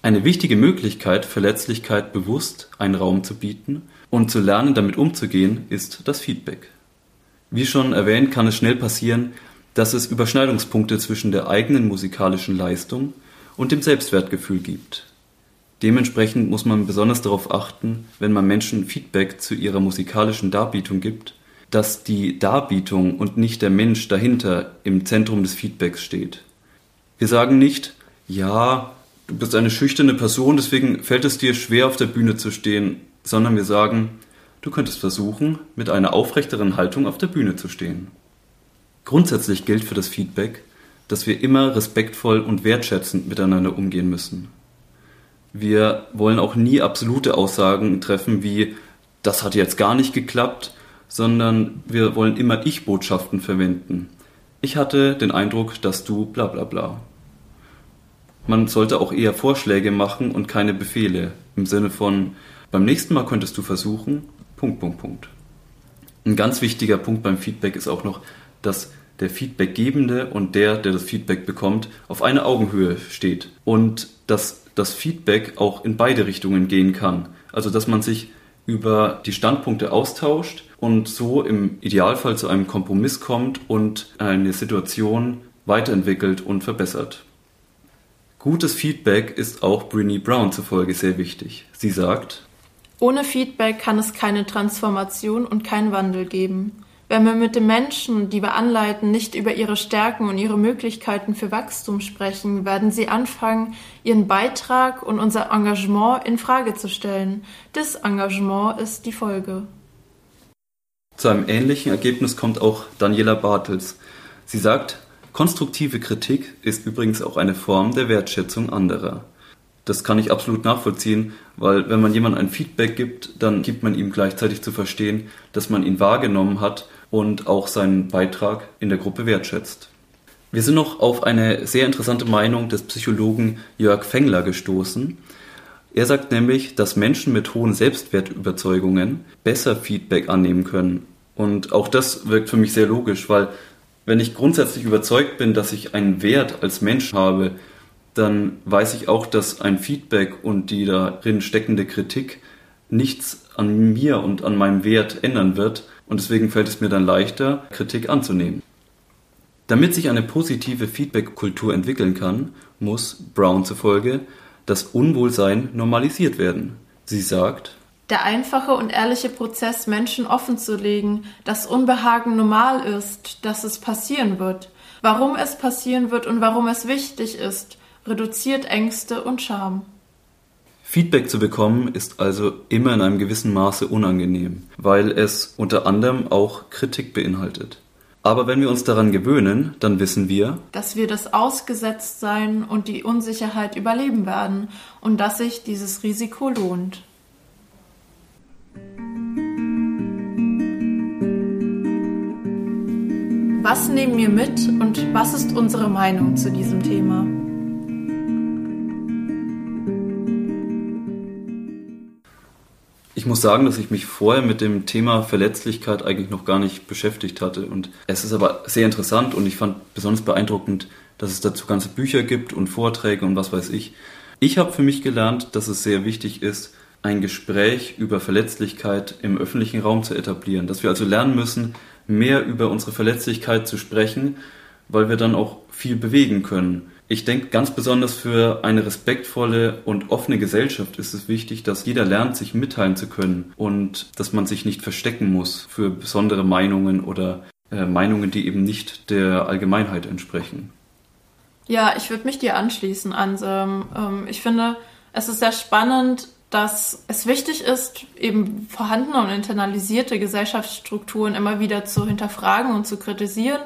Eine 0.05 0.23
wichtige 0.23 0.57
Möglichkeit, 0.57 1.25
Verletzlichkeit 1.25 2.13
bewusst 2.13 2.69
einen 2.77 2.95
Raum 2.95 3.25
zu 3.25 3.37
bieten 3.37 3.81
und 4.11 4.31
zu 4.31 4.39
lernen, 4.39 4.75
damit 4.75 4.99
umzugehen, 4.99 5.65
ist 5.71 6.07
das 6.07 6.21
Feedback. 6.21 6.69
Wie 7.51 7.65
schon 7.65 7.95
erwähnt, 7.95 8.31
kann 8.31 8.47
es 8.47 8.55
schnell 8.55 8.77
passieren, 8.77 9.33
dass 9.73 9.95
es 9.95 10.05
Überschneidungspunkte 10.05 10.99
zwischen 10.99 11.33
der 11.33 11.49
eigenen 11.49 11.89
musikalischen 11.89 12.55
Leistung 12.55 13.15
und 13.57 13.73
dem 13.73 13.81
Selbstwertgefühl 13.81 14.59
gibt. 14.59 15.07
Dementsprechend 15.81 16.51
muss 16.51 16.67
man 16.67 16.87
besonders 16.87 17.23
darauf 17.23 17.51
achten, 17.51 18.05
wenn 18.19 18.33
man 18.35 18.47
Menschen 18.47 18.85
Feedback 18.85 19.41
zu 19.41 19.55
ihrer 19.55 19.81
musikalischen 19.81 20.51
Darbietung 20.51 21.01
gibt, 21.01 21.35
dass 21.71 22.05
die 22.05 22.39
Darbietung 22.39 23.17
und 23.17 23.39
nicht 23.39 23.63
der 23.63 23.71
Mensch 23.71 24.07
dahinter 24.09 24.73
im 24.85 25.07
Zentrum 25.07 25.43
des 25.43 25.55
Feedbacks 25.55 26.05
steht. 26.05 26.43
Wir 27.17 27.27
sagen 27.27 27.57
nicht, 27.57 27.95
ja, 28.29 28.93
du 29.27 29.35
bist 29.37 29.55
eine 29.55 29.71
schüchterne 29.71 30.15
Person, 30.15 30.57
deswegen 30.57 31.03
fällt 31.03 31.25
es 31.25 31.39
dir 31.39 31.55
schwer 31.55 31.87
auf 31.87 31.97
der 31.97 32.07
Bühne 32.07 32.37
zu 32.37 32.51
stehen, 32.51 33.01
sondern 33.23 33.57
wir 33.57 33.65
sagen, 33.65 34.11
du 34.61 34.71
könntest 34.71 34.99
versuchen, 34.99 35.59
mit 35.77 35.91
einer 35.91 36.15
aufrechteren 36.15 36.77
Haltung 36.77 37.07
auf 37.07 37.19
der 37.19 37.27
Bühne 37.27 37.57
zu 37.57 37.69
stehen. 37.69 38.09
Grundsätzlich 39.05 39.65
gilt 39.65 39.85
für 39.85 39.95
das 39.95 40.09
Feedback, 40.09 40.63
dass 41.09 41.27
wir 41.27 41.43
immer 41.43 41.77
respektvoll 41.77 42.41
und 42.41 42.65
wertschätzend 42.65 43.29
miteinander 43.29 43.77
umgehen 43.77 44.09
müssen. 44.09 44.49
Wir 45.53 46.07
wollen 46.13 46.39
auch 46.39 46.55
nie 46.55 46.81
absolute 46.81 47.37
Aussagen 47.37 48.01
treffen 48.01 48.43
wie 48.43 48.75
das 49.25 49.43
hat 49.43 49.55
jetzt 49.55 49.77
gar 49.77 49.95
nicht 49.95 50.13
geklappt, 50.13 50.73
sondern 51.09 51.83
wir 51.87 52.15
wollen 52.15 52.37
immer 52.37 52.65
Ich-Botschaften 52.67 53.41
verwenden. 53.41 54.11
Ich 54.61 54.77
hatte 54.77 55.15
den 55.17 55.31
Eindruck, 55.31 55.81
dass 55.81 56.05
du 56.05 56.27
bla 56.27 56.47
bla 56.47 56.65
bla. 56.65 57.01
Man 58.47 58.69
sollte 58.69 59.01
auch 59.01 59.13
eher 59.13 59.33
Vorschläge 59.33 59.91
machen 59.91 60.31
und 60.31 60.49
keine 60.49 60.75
Befehle 60.75 61.33
im 61.57 61.67
Sinne 61.67 61.91
von 61.91 62.33
beim 62.71 62.85
nächsten 62.85 63.15
Mal 63.15 63.25
könntest 63.25 63.57
du 63.57 63.63
versuchen, 63.63 64.25
Punkt, 64.57 64.81
Punkt, 64.81 64.99
Punkt. 64.99 65.29
Ein 66.27 66.37
ganz 66.37 66.61
wichtiger 66.61 66.99
Punkt 66.99 67.23
beim 67.23 67.39
Feedback 67.39 67.77
ist 67.77 67.89
auch 67.89 68.05
noch, 68.05 68.21
dass 68.63 68.93
der 69.21 69.31
Feedbackgebende 69.31 70.27
und 70.31 70.55
der, 70.55 70.77
der 70.77 70.93
das 70.93 71.05
Feedback 71.05 71.47
bekommt, 71.47 71.89
auf 72.09 72.23
einer 72.23 72.47
Augenhöhe 72.47 72.97
steht 73.11 73.51
und 73.65 74.09
dass 74.27 74.65
das 74.75 74.93
Feedback 74.93 75.55
auch 75.57 75.85
in 75.85 75.97
beide 75.97 76.27
Richtungen 76.27 76.69
gehen 76.69 76.93
kann. 76.93 77.29
Also 77.53 77.71
dass 77.71 77.87
man 77.87 78.03
sich 78.03 78.31
über 78.67 79.23
die 79.25 79.33
Standpunkte 79.33 79.93
austauscht 79.93 80.65
und 80.79 81.09
so 81.09 81.43
im 81.43 81.79
Idealfall 81.81 82.37
zu 82.37 82.49
einem 82.49 82.67
Kompromiss 82.67 83.21
kommt 83.21 83.61
und 83.69 84.15
eine 84.19 84.53
Situation 84.53 85.43
weiterentwickelt 85.67 86.41
und 86.41 86.65
verbessert. 86.65 87.25
Gutes 88.45 88.75
Feedback 88.75 89.39
ist 89.39 89.63
auch 89.63 89.89
Brinny 89.89 90.19
Brown 90.19 90.53
zufolge 90.53 90.93
sehr 90.93 91.17
wichtig. 91.17 91.65
Sie 91.73 91.89
sagt, 91.89 92.43
ohne 93.01 93.25
Feedback 93.25 93.79
kann 93.79 93.99
es 93.99 94.13
keine 94.13 94.45
Transformation 94.45 95.47
und 95.47 95.65
keinen 95.65 95.93
Wandel 95.93 96.27
geben. 96.27 96.73
Wenn 97.09 97.25
wir 97.25 97.33
mit 97.33 97.57
den 97.57 97.67
Menschen, 97.67 98.29
die 98.29 98.43
wir 98.43 98.53
anleiten, 98.53 99.11
nicht 99.11 99.35
über 99.35 99.55
ihre 99.55 99.79
Stärken 99.79 100.29
und 100.29 100.37
ihre 100.37 100.59
Möglichkeiten 100.59 101.35
für 101.35 101.51
Wachstum 101.53 102.03
sprechen, 102.03 102.67
werden 102.67 102.91
sie 102.91 103.09
anfangen, 103.09 103.77
ihren 104.03 104.29
Beitrag 104.29 105.03
und 105.03 105.21
unser 105.21 105.51
Engagement 105.51 106.27
in 106.27 106.37
Frage 106.37 106.75
zu 106.75 106.91
stellen. 106.91 107.47
Das 107.73 107.95
Engagement 107.95 108.79
ist 108.79 109.07
die 109.07 109.13
Folge. 109.13 109.67
Zu 111.17 111.31
einem 111.31 111.49
ähnlichen 111.49 111.93
Ergebnis 111.93 112.37
kommt 112.37 112.61
auch 112.61 112.85
Daniela 112.99 113.37
Bartels. 113.37 113.97
Sie 114.45 114.59
sagt, 114.59 114.99
konstruktive 115.35 116.01
Kritik 116.01 116.55
ist 116.63 116.87
übrigens 116.87 117.21
auch 117.21 117.37
eine 117.37 117.55
Form 117.55 117.93
der 117.93 118.09
Wertschätzung 118.09 118.71
anderer. 118.71 119.25
Das 119.85 120.03
kann 120.05 120.19
ich 120.19 120.31
absolut 120.31 120.65
nachvollziehen, 120.65 121.35
weil 121.57 121.91
wenn 121.91 122.01
man 122.01 122.15
jemandem 122.15 122.41
ein 122.41 122.49
Feedback 122.49 122.97
gibt, 122.97 123.43
dann 123.43 123.61
gibt 123.61 123.83
man 123.83 123.95
ihm 123.95 124.13
gleichzeitig 124.13 124.63
zu 124.63 124.73
verstehen, 124.73 125.27
dass 125.53 125.69
man 125.69 125.85
ihn 125.85 126.01
wahrgenommen 126.01 126.61
hat 126.61 126.89
und 127.11 127.49
auch 127.49 127.67
seinen 127.67 128.09
Beitrag 128.09 128.69
in 128.79 128.89
der 128.89 128.97
Gruppe 128.97 129.27
wertschätzt. 129.27 129.91
Wir 130.53 130.63
sind 130.63 130.77
noch 130.77 131.01
auf 131.01 131.25
eine 131.25 131.67
sehr 131.67 131.85
interessante 131.85 132.25
Meinung 132.25 132.69
des 132.69 132.83
Psychologen 132.83 133.59
Jörg 133.77 134.05
Fengler 134.05 134.43
gestoßen. 134.43 135.19
Er 135.95 136.07
sagt 136.07 136.31
nämlich, 136.31 136.77
dass 136.77 136.95
Menschen 136.95 137.33
mit 137.33 137.55
hohen 137.55 137.75
Selbstwertüberzeugungen 137.75 139.25
besser 139.43 139.75
Feedback 139.75 140.29
annehmen 140.29 140.63
können. 140.63 141.07
Und 141.35 141.73
auch 141.73 141.89
das 141.89 142.29
wirkt 142.29 142.49
für 142.51 142.57
mich 142.57 142.73
sehr 142.73 142.87
logisch, 142.87 143.29
weil 143.29 143.49
wenn 144.07 144.21
ich 144.21 144.35
grundsätzlich 144.35 144.85
überzeugt 144.85 145.39
bin, 145.39 145.55
dass 145.55 145.73
ich 145.73 145.95
einen 145.95 146.23
Wert 146.23 146.63
als 146.63 146.81
Mensch 146.81 147.13
habe, 147.13 147.53
dann 148.15 148.59
weiß 148.65 148.95
ich 148.95 149.09
auch, 149.09 149.27
dass 149.27 149.61
ein 149.61 149.79
Feedback 149.79 150.45
und 150.45 150.71
die 150.71 150.85
darin 150.85 151.41
steckende 151.41 151.85
Kritik 151.87 152.41
nichts 152.91 153.47
an 153.57 153.93
mir 153.93 154.21
und 154.21 154.45
an 154.45 154.57
meinem 154.57 154.85
Wert 154.85 155.25
ändern 155.25 155.57
wird 155.57 155.85
und 156.07 156.21
deswegen 156.21 156.51
fällt 156.51 156.69
es 156.69 156.81
mir 156.81 156.89
dann 156.89 157.07
leichter, 157.07 157.67
Kritik 157.71 158.09
anzunehmen. 158.09 158.63
Damit 159.67 159.95
sich 159.95 160.11
eine 160.11 160.23
positive 160.23 160.87
Feedback-Kultur 160.87 161.73
entwickeln 161.73 162.15
kann, 162.15 162.53
muss, 162.79 163.17
Brown 163.35 163.65
zufolge, 163.65 164.21
das 164.67 164.83
Unwohlsein 164.83 165.71
normalisiert 165.73 166.39
werden. 166.39 166.77
Sie 167.07 167.21
sagt, 167.21 167.77
der 168.11 168.25
einfache 168.25 168.75
und 168.75 168.91
ehrliche 168.91 169.29
Prozess, 169.29 169.87
Menschen 169.87 170.27
offenzulegen, 170.27 171.25
dass 171.45 171.67
Unbehagen 171.67 172.37
normal 172.37 172.85
ist, 172.87 173.45
dass 173.45 173.65
es 173.65 173.79
passieren 173.79 174.39
wird, 174.39 174.71
warum 175.03 175.37
es 175.37 175.57
passieren 175.57 176.11
wird 176.11 176.27
und 176.27 176.41
warum 176.41 176.69
es 176.69 176.87
wichtig 176.87 177.39
ist, 177.39 177.79
reduziert 178.07 178.67
Ängste 178.67 179.23
und 179.25 179.41
Scham. 179.41 179.83
Feedback 180.83 181.31
zu 181.31 181.39
bekommen 181.39 181.89
ist 181.89 182.21
also 182.21 182.53
immer 182.69 182.93
in 182.93 183.01
einem 183.01 183.19
gewissen 183.19 183.53
Maße 183.53 183.89
unangenehm, 183.89 184.65
weil 184.77 185.11
es 185.11 185.55
unter 185.57 185.87
anderem 185.87 186.31
auch 186.31 186.71
Kritik 186.71 187.15
beinhaltet. 187.15 187.81
Aber 188.23 188.47
wenn 188.47 188.61
wir 188.61 188.71
uns 188.71 188.85
daran 188.85 189.11
gewöhnen, 189.11 189.75
dann 189.81 189.99
wissen 189.99 190.29
wir, 190.29 190.59
dass 190.73 190.95
wir 190.95 191.07
das 191.07 191.35
Ausgesetztsein 191.35 192.65
und 192.65 192.89
die 192.89 193.03
Unsicherheit 193.03 193.77
überleben 193.77 194.25
werden 194.25 194.69
und 195.01 195.19
dass 195.19 195.39
sich 195.39 195.63
dieses 195.65 196.03
Risiko 196.03 196.49
lohnt. 196.49 197.03
Was 203.65 203.89
nehmen 203.89 204.19
wir 204.19 204.29
mit 204.29 204.69
und 204.69 205.15
was 205.15 205.33
ist 205.33 205.57
unsere 205.57 205.89
Meinung 205.89 206.37
zu 206.37 206.51
diesem 206.51 206.83
Thema? 206.83 207.27
Ich 213.15 213.25
muss 213.25 213.41
sagen, 213.41 213.65
dass 213.65 213.79
ich 213.79 213.91
mich 213.91 214.05
vorher 214.05 214.43
mit 214.43 214.61
dem 214.61 214.85
Thema 214.85 215.23
Verletzlichkeit 215.23 216.05
eigentlich 216.05 216.29
noch 216.29 216.45
gar 216.45 216.59
nicht 216.59 216.89
beschäftigt 216.89 217.41
hatte. 217.41 217.65
Und 217.65 217.89
es 218.07 218.23
ist 218.23 218.35
aber 218.35 218.65
sehr 218.67 218.85
interessant 218.85 219.35
und 219.35 219.47
ich 219.47 219.57
fand 219.57 219.95
besonders 219.95 220.27
beeindruckend, 220.27 220.89
dass 221.17 221.31
es 221.31 221.41
dazu 221.41 221.65
ganze 221.65 221.89
Bücher 221.89 222.23
gibt 222.23 222.53
und 222.53 222.67
Vorträge 222.67 223.25
und 223.25 223.35
was 223.35 223.51
weiß 223.51 223.71
ich. 223.71 223.95
Ich 224.41 224.59
habe 224.59 224.73
für 224.73 224.83
mich 224.83 225.01
gelernt, 225.01 225.57
dass 225.57 225.69
es 225.69 225.83
sehr 225.83 226.05
wichtig 226.05 226.43
ist, 226.43 226.75
ein 227.01 227.23
Gespräch 227.23 227.95
über 227.97 228.21
Verletzlichkeit 228.21 229.15
im 229.23 229.39
öffentlichen 229.39 229.81
Raum 229.81 230.03
zu 230.03 230.15
etablieren. 230.15 230.67
Dass 230.67 230.83
wir 230.83 230.91
also 230.91 231.07
lernen 231.07 231.35
müssen, 231.35 231.75
mehr 232.07 232.45
über 232.45 232.71
unsere 232.71 232.93
Verletzlichkeit 232.93 233.67
zu 233.69 233.77
sprechen, 233.77 234.37
weil 234.89 235.09
wir 235.09 235.17
dann 235.17 235.35
auch 235.35 235.59
viel 235.71 235.97
bewegen 235.97 236.43
können. 236.43 236.91
Ich 237.07 237.25
denke, 237.25 237.49
ganz 237.49 237.71
besonders 237.71 238.15
für 238.15 238.65
eine 238.65 238.87
respektvolle 238.87 239.83
und 239.85 240.11
offene 240.11 240.39
Gesellschaft 240.39 240.99
ist 240.99 241.13
es 241.13 241.29
wichtig, 241.29 241.63
dass 241.63 241.85
jeder 241.85 242.05
lernt, 242.05 242.37
sich 242.37 242.55
mitteilen 242.55 242.97
zu 242.97 243.09
können 243.09 243.53
und 243.57 244.07
dass 244.19 244.33
man 244.33 244.47
sich 244.47 244.65
nicht 244.65 244.81
verstecken 244.81 245.31
muss 245.31 245.67
für 245.69 245.91
besondere 245.91 246.45
Meinungen 246.45 247.05
oder 247.05 247.45
äh, 247.71 247.85
Meinungen, 247.85 248.31
die 248.31 248.47
eben 248.47 248.63
nicht 248.63 249.11
der 249.11 249.49
Allgemeinheit 249.49 250.07
entsprechen. 250.07 250.71
Ja, 251.67 251.95
ich 251.97 252.11
würde 252.11 252.25
mich 252.25 252.39
dir 252.39 252.57
anschließen, 252.57 253.13
Ansem. 253.13 253.87
Ähm, 253.97 254.27
ich 254.29 254.41
finde, 254.41 254.77
es 255.13 255.29
ist 255.29 255.41
sehr 255.41 255.53
spannend, 255.53 256.29
dass 256.55 257.05
es 257.09 257.27
wichtig 257.27 257.63
ist, 257.65 258.07
eben 258.17 258.69
vorhandene 258.71 259.21
und 259.21 259.31
internalisierte 259.31 260.19
Gesellschaftsstrukturen 260.19 261.35
immer 261.35 261.59
wieder 261.59 261.85
zu 261.85 262.07
hinterfragen 262.07 262.75
und 262.75 262.87
zu 262.87 262.97
kritisieren 262.97 263.61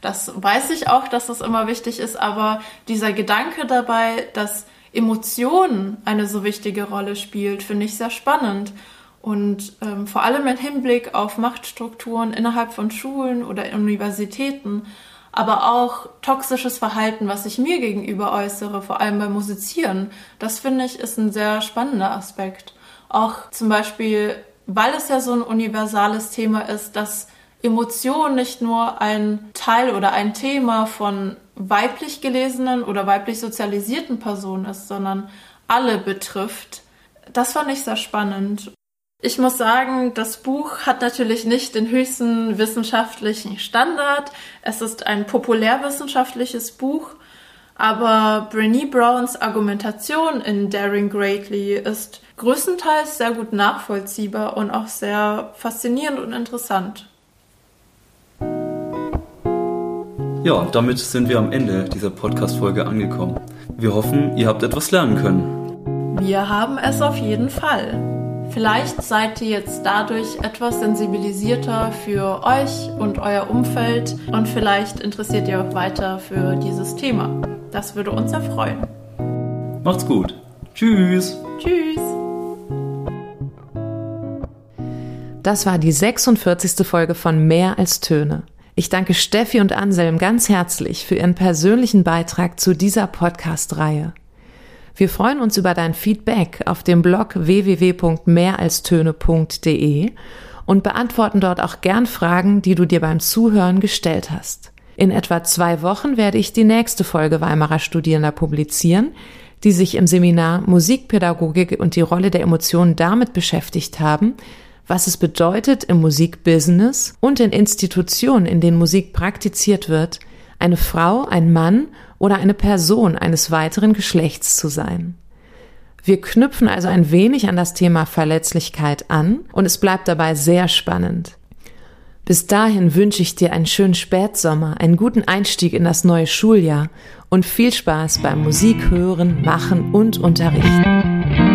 das 0.00 0.32
weiß 0.34 0.70
ich 0.70 0.88
auch, 0.88 1.08
dass 1.08 1.26
das 1.26 1.40
immer 1.40 1.66
wichtig 1.66 2.00
ist, 2.00 2.16
aber 2.16 2.60
dieser 2.88 3.12
Gedanke 3.12 3.66
dabei, 3.66 4.28
dass 4.32 4.66
Emotionen 4.92 5.98
eine 6.04 6.26
so 6.26 6.42
wichtige 6.42 6.84
Rolle 6.84 7.16
spielt, 7.16 7.62
finde 7.62 7.86
ich 7.86 7.96
sehr 7.96 8.10
spannend. 8.10 8.72
Und 9.22 9.74
ähm, 9.82 10.06
vor 10.06 10.22
allem 10.22 10.46
im 10.46 10.56
Hinblick 10.56 11.14
auf 11.14 11.36
Machtstrukturen 11.36 12.32
innerhalb 12.32 12.72
von 12.72 12.90
Schulen 12.90 13.44
oder 13.44 13.64
Universitäten. 13.74 14.86
Aber 15.32 15.72
auch 15.72 16.08
toxisches 16.22 16.78
Verhalten, 16.78 17.28
was 17.28 17.46
ich 17.46 17.58
mir 17.58 17.80
gegenüber 17.80 18.32
äußere, 18.32 18.82
vor 18.82 19.00
allem 19.00 19.18
beim 19.18 19.32
Musizieren. 19.32 20.10
Das 20.38 20.58
finde 20.58 20.84
ich 20.84 20.98
ist 20.98 21.18
ein 21.18 21.32
sehr 21.32 21.60
spannender 21.60 22.10
Aspekt. 22.10 22.74
Auch 23.08 23.50
zum 23.50 23.68
Beispiel, 23.68 24.36
weil 24.66 24.92
es 24.94 25.08
ja 25.08 25.20
so 25.20 25.32
ein 25.32 25.42
universales 25.42 26.30
Thema 26.30 26.62
ist, 26.62 26.96
dass 26.96 27.28
Emotion 27.62 28.34
nicht 28.34 28.62
nur 28.62 29.00
ein 29.00 29.50
Teil 29.54 29.94
oder 29.94 30.12
ein 30.12 30.34
Thema 30.34 30.86
von 30.86 31.36
weiblich 31.54 32.20
gelesenen 32.20 32.82
oder 32.82 33.06
weiblich 33.06 33.38
sozialisierten 33.38 34.18
Personen 34.18 34.64
ist, 34.64 34.88
sondern 34.88 35.28
alle 35.68 35.98
betrifft. 35.98 36.82
Das 37.32 37.52
fand 37.52 37.70
ich 37.70 37.84
sehr 37.84 37.96
spannend. 37.96 38.72
Ich 39.22 39.38
muss 39.38 39.58
sagen, 39.58 40.14
das 40.14 40.38
Buch 40.38 40.86
hat 40.86 41.02
natürlich 41.02 41.44
nicht 41.44 41.74
den 41.74 41.90
höchsten 41.90 42.56
wissenschaftlichen 42.56 43.58
Standard. 43.58 44.32
Es 44.62 44.80
ist 44.80 45.06
ein 45.06 45.26
populärwissenschaftliches 45.26 46.72
Buch, 46.72 47.10
aber 47.74 48.48
Brené 48.50 48.90
Browns 48.90 49.36
Argumentation 49.36 50.40
in 50.40 50.70
Daring 50.70 51.10
Greatly 51.10 51.74
ist 51.74 52.22
größtenteils 52.38 53.18
sehr 53.18 53.32
gut 53.32 53.52
nachvollziehbar 53.52 54.56
und 54.56 54.70
auch 54.70 54.86
sehr 54.86 55.52
faszinierend 55.54 56.18
und 56.18 56.32
interessant. 56.32 57.06
Ja, 60.44 60.66
damit 60.72 60.98
sind 60.98 61.28
wir 61.28 61.36
am 61.36 61.52
Ende 61.52 61.84
dieser 61.84 62.08
Podcast-Folge 62.08 62.86
angekommen. 62.86 63.38
Wir 63.76 63.92
hoffen, 63.94 64.38
ihr 64.38 64.48
habt 64.48 64.62
etwas 64.62 64.90
lernen 64.90 65.16
können. 65.16 66.16
Wir 66.26 66.48
haben 66.48 66.78
es 66.78 67.02
auf 67.02 67.18
jeden 67.18 67.50
Fall. 67.50 68.09
Vielleicht 68.50 69.00
seid 69.02 69.40
ihr 69.40 69.48
jetzt 69.48 69.82
dadurch 69.84 70.36
etwas 70.42 70.80
sensibilisierter 70.80 71.92
für 71.92 72.42
euch 72.44 72.90
und 72.98 73.18
euer 73.18 73.48
Umfeld 73.48 74.16
und 74.32 74.48
vielleicht 74.48 74.98
interessiert 75.00 75.46
ihr 75.46 75.62
auch 75.62 75.72
weiter 75.72 76.18
für 76.18 76.56
dieses 76.56 76.96
Thema. 76.96 77.30
Das 77.70 77.94
würde 77.94 78.10
uns 78.10 78.32
erfreuen. 78.32 78.86
Macht's 79.84 80.04
gut. 80.04 80.34
Tschüss. 80.74 81.38
Tschüss. 81.58 82.00
Das 85.42 85.64
war 85.64 85.78
die 85.78 85.92
46. 85.92 86.86
Folge 86.86 87.14
von 87.14 87.46
Mehr 87.46 87.78
als 87.78 88.00
Töne. 88.00 88.42
Ich 88.74 88.88
danke 88.88 89.14
Steffi 89.14 89.60
und 89.60 89.72
Anselm 89.72 90.18
ganz 90.18 90.48
herzlich 90.48 91.06
für 91.06 91.14
ihren 91.14 91.34
persönlichen 91.34 92.02
Beitrag 92.02 92.58
zu 92.58 92.74
dieser 92.74 93.06
Podcast-Reihe. 93.06 94.12
Wir 95.00 95.08
freuen 95.08 95.40
uns 95.40 95.56
über 95.56 95.72
dein 95.72 95.94
Feedback 95.94 96.60
auf 96.66 96.82
dem 96.82 97.00
Blog 97.00 97.30
www.mehralstöne.de 97.34 100.10
und 100.66 100.82
beantworten 100.82 101.40
dort 101.40 101.62
auch 101.62 101.80
gern 101.80 102.04
Fragen, 102.04 102.60
die 102.60 102.74
du 102.74 102.84
dir 102.84 103.00
beim 103.00 103.18
Zuhören 103.18 103.80
gestellt 103.80 104.30
hast. 104.30 104.72
In 104.96 105.10
etwa 105.10 105.42
zwei 105.42 105.80
Wochen 105.80 106.18
werde 106.18 106.36
ich 106.36 106.52
die 106.52 106.64
nächste 106.64 107.04
Folge 107.04 107.40
Weimarer 107.40 107.78
Studierender 107.78 108.30
publizieren, 108.30 109.12
die 109.64 109.72
sich 109.72 109.94
im 109.94 110.06
Seminar 110.06 110.68
Musikpädagogik 110.68 111.80
und 111.80 111.96
die 111.96 112.02
Rolle 112.02 112.30
der 112.30 112.42
Emotionen 112.42 112.94
damit 112.94 113.32
beschäftigt 113.32 114.00
haben, 114.00 114.34
was 114.86 115.06
es 115.06 115.16
bedeutet, 115.16 115.82
im 115.82 116.02
Musikbusiness 116.02 117.14
und 117.20 117.40
in 117.40 117.52
Institutionen, 117.52 118.44
in 118.44 118.60
denen 118.60 118.76
Musik 118.76 119.14
praktiziert 119.14 119.88
wird, 119.88 120.20
eine 120.58 120.76
Frau, 120.76 121.24
ein 121.24 121.54
Mann 121.54 121.86
oder 122.20 122.36
eine 122.36 122.54
Person 122.54 123.16
eines 123.16 123.50
weiteren 123.50 123.94
Geschlechts 123.94 124.54
zu 124.54 124.68
sein. 124.68 125.16
Wir 126.04 126.20
knüpfen 126.20 126.68
also 126.68 126.86
ein 126.86 127.10
wenig 127.10 127.48
an 127.48 127.56
das 127.56 127.74
Thema 127.74 128.06
Verletzlichkeit 128.06 129.10
an 129.10 129.40
und 129.52 129.64
es 129.64 129.78
bleibt 129.78 130.06
dabei 130.06 130.36
sehr 130.36 130.68
spannend. 130.68 131.36
Bis 132.24 132.46
dahin 132.46 132.94
wünsche 132.94 133.22
ich 133.22 133.34
dir 133.34 133.52
einen 133.52 133.66
schönen 133.66 133.94
Spätsommer, 133.94 134.80
einen 134.80 134.96
guten 134.96 135.24
Einstieg 135.24 135.72
in 135.72 135.82
das 135.82 136.04
neue 136.04 136.28
Schuljahr 136.28 136.88
und 137.28 137.44
viel 137.44 137.72
Spaß 137.72 138.18
beim 138.18 138.42
Musik 138.42 138.90
hören, 138.90 139.42
machen 139.42 139.92
und 139.92 140.18
unterrichten. 140.18 141.49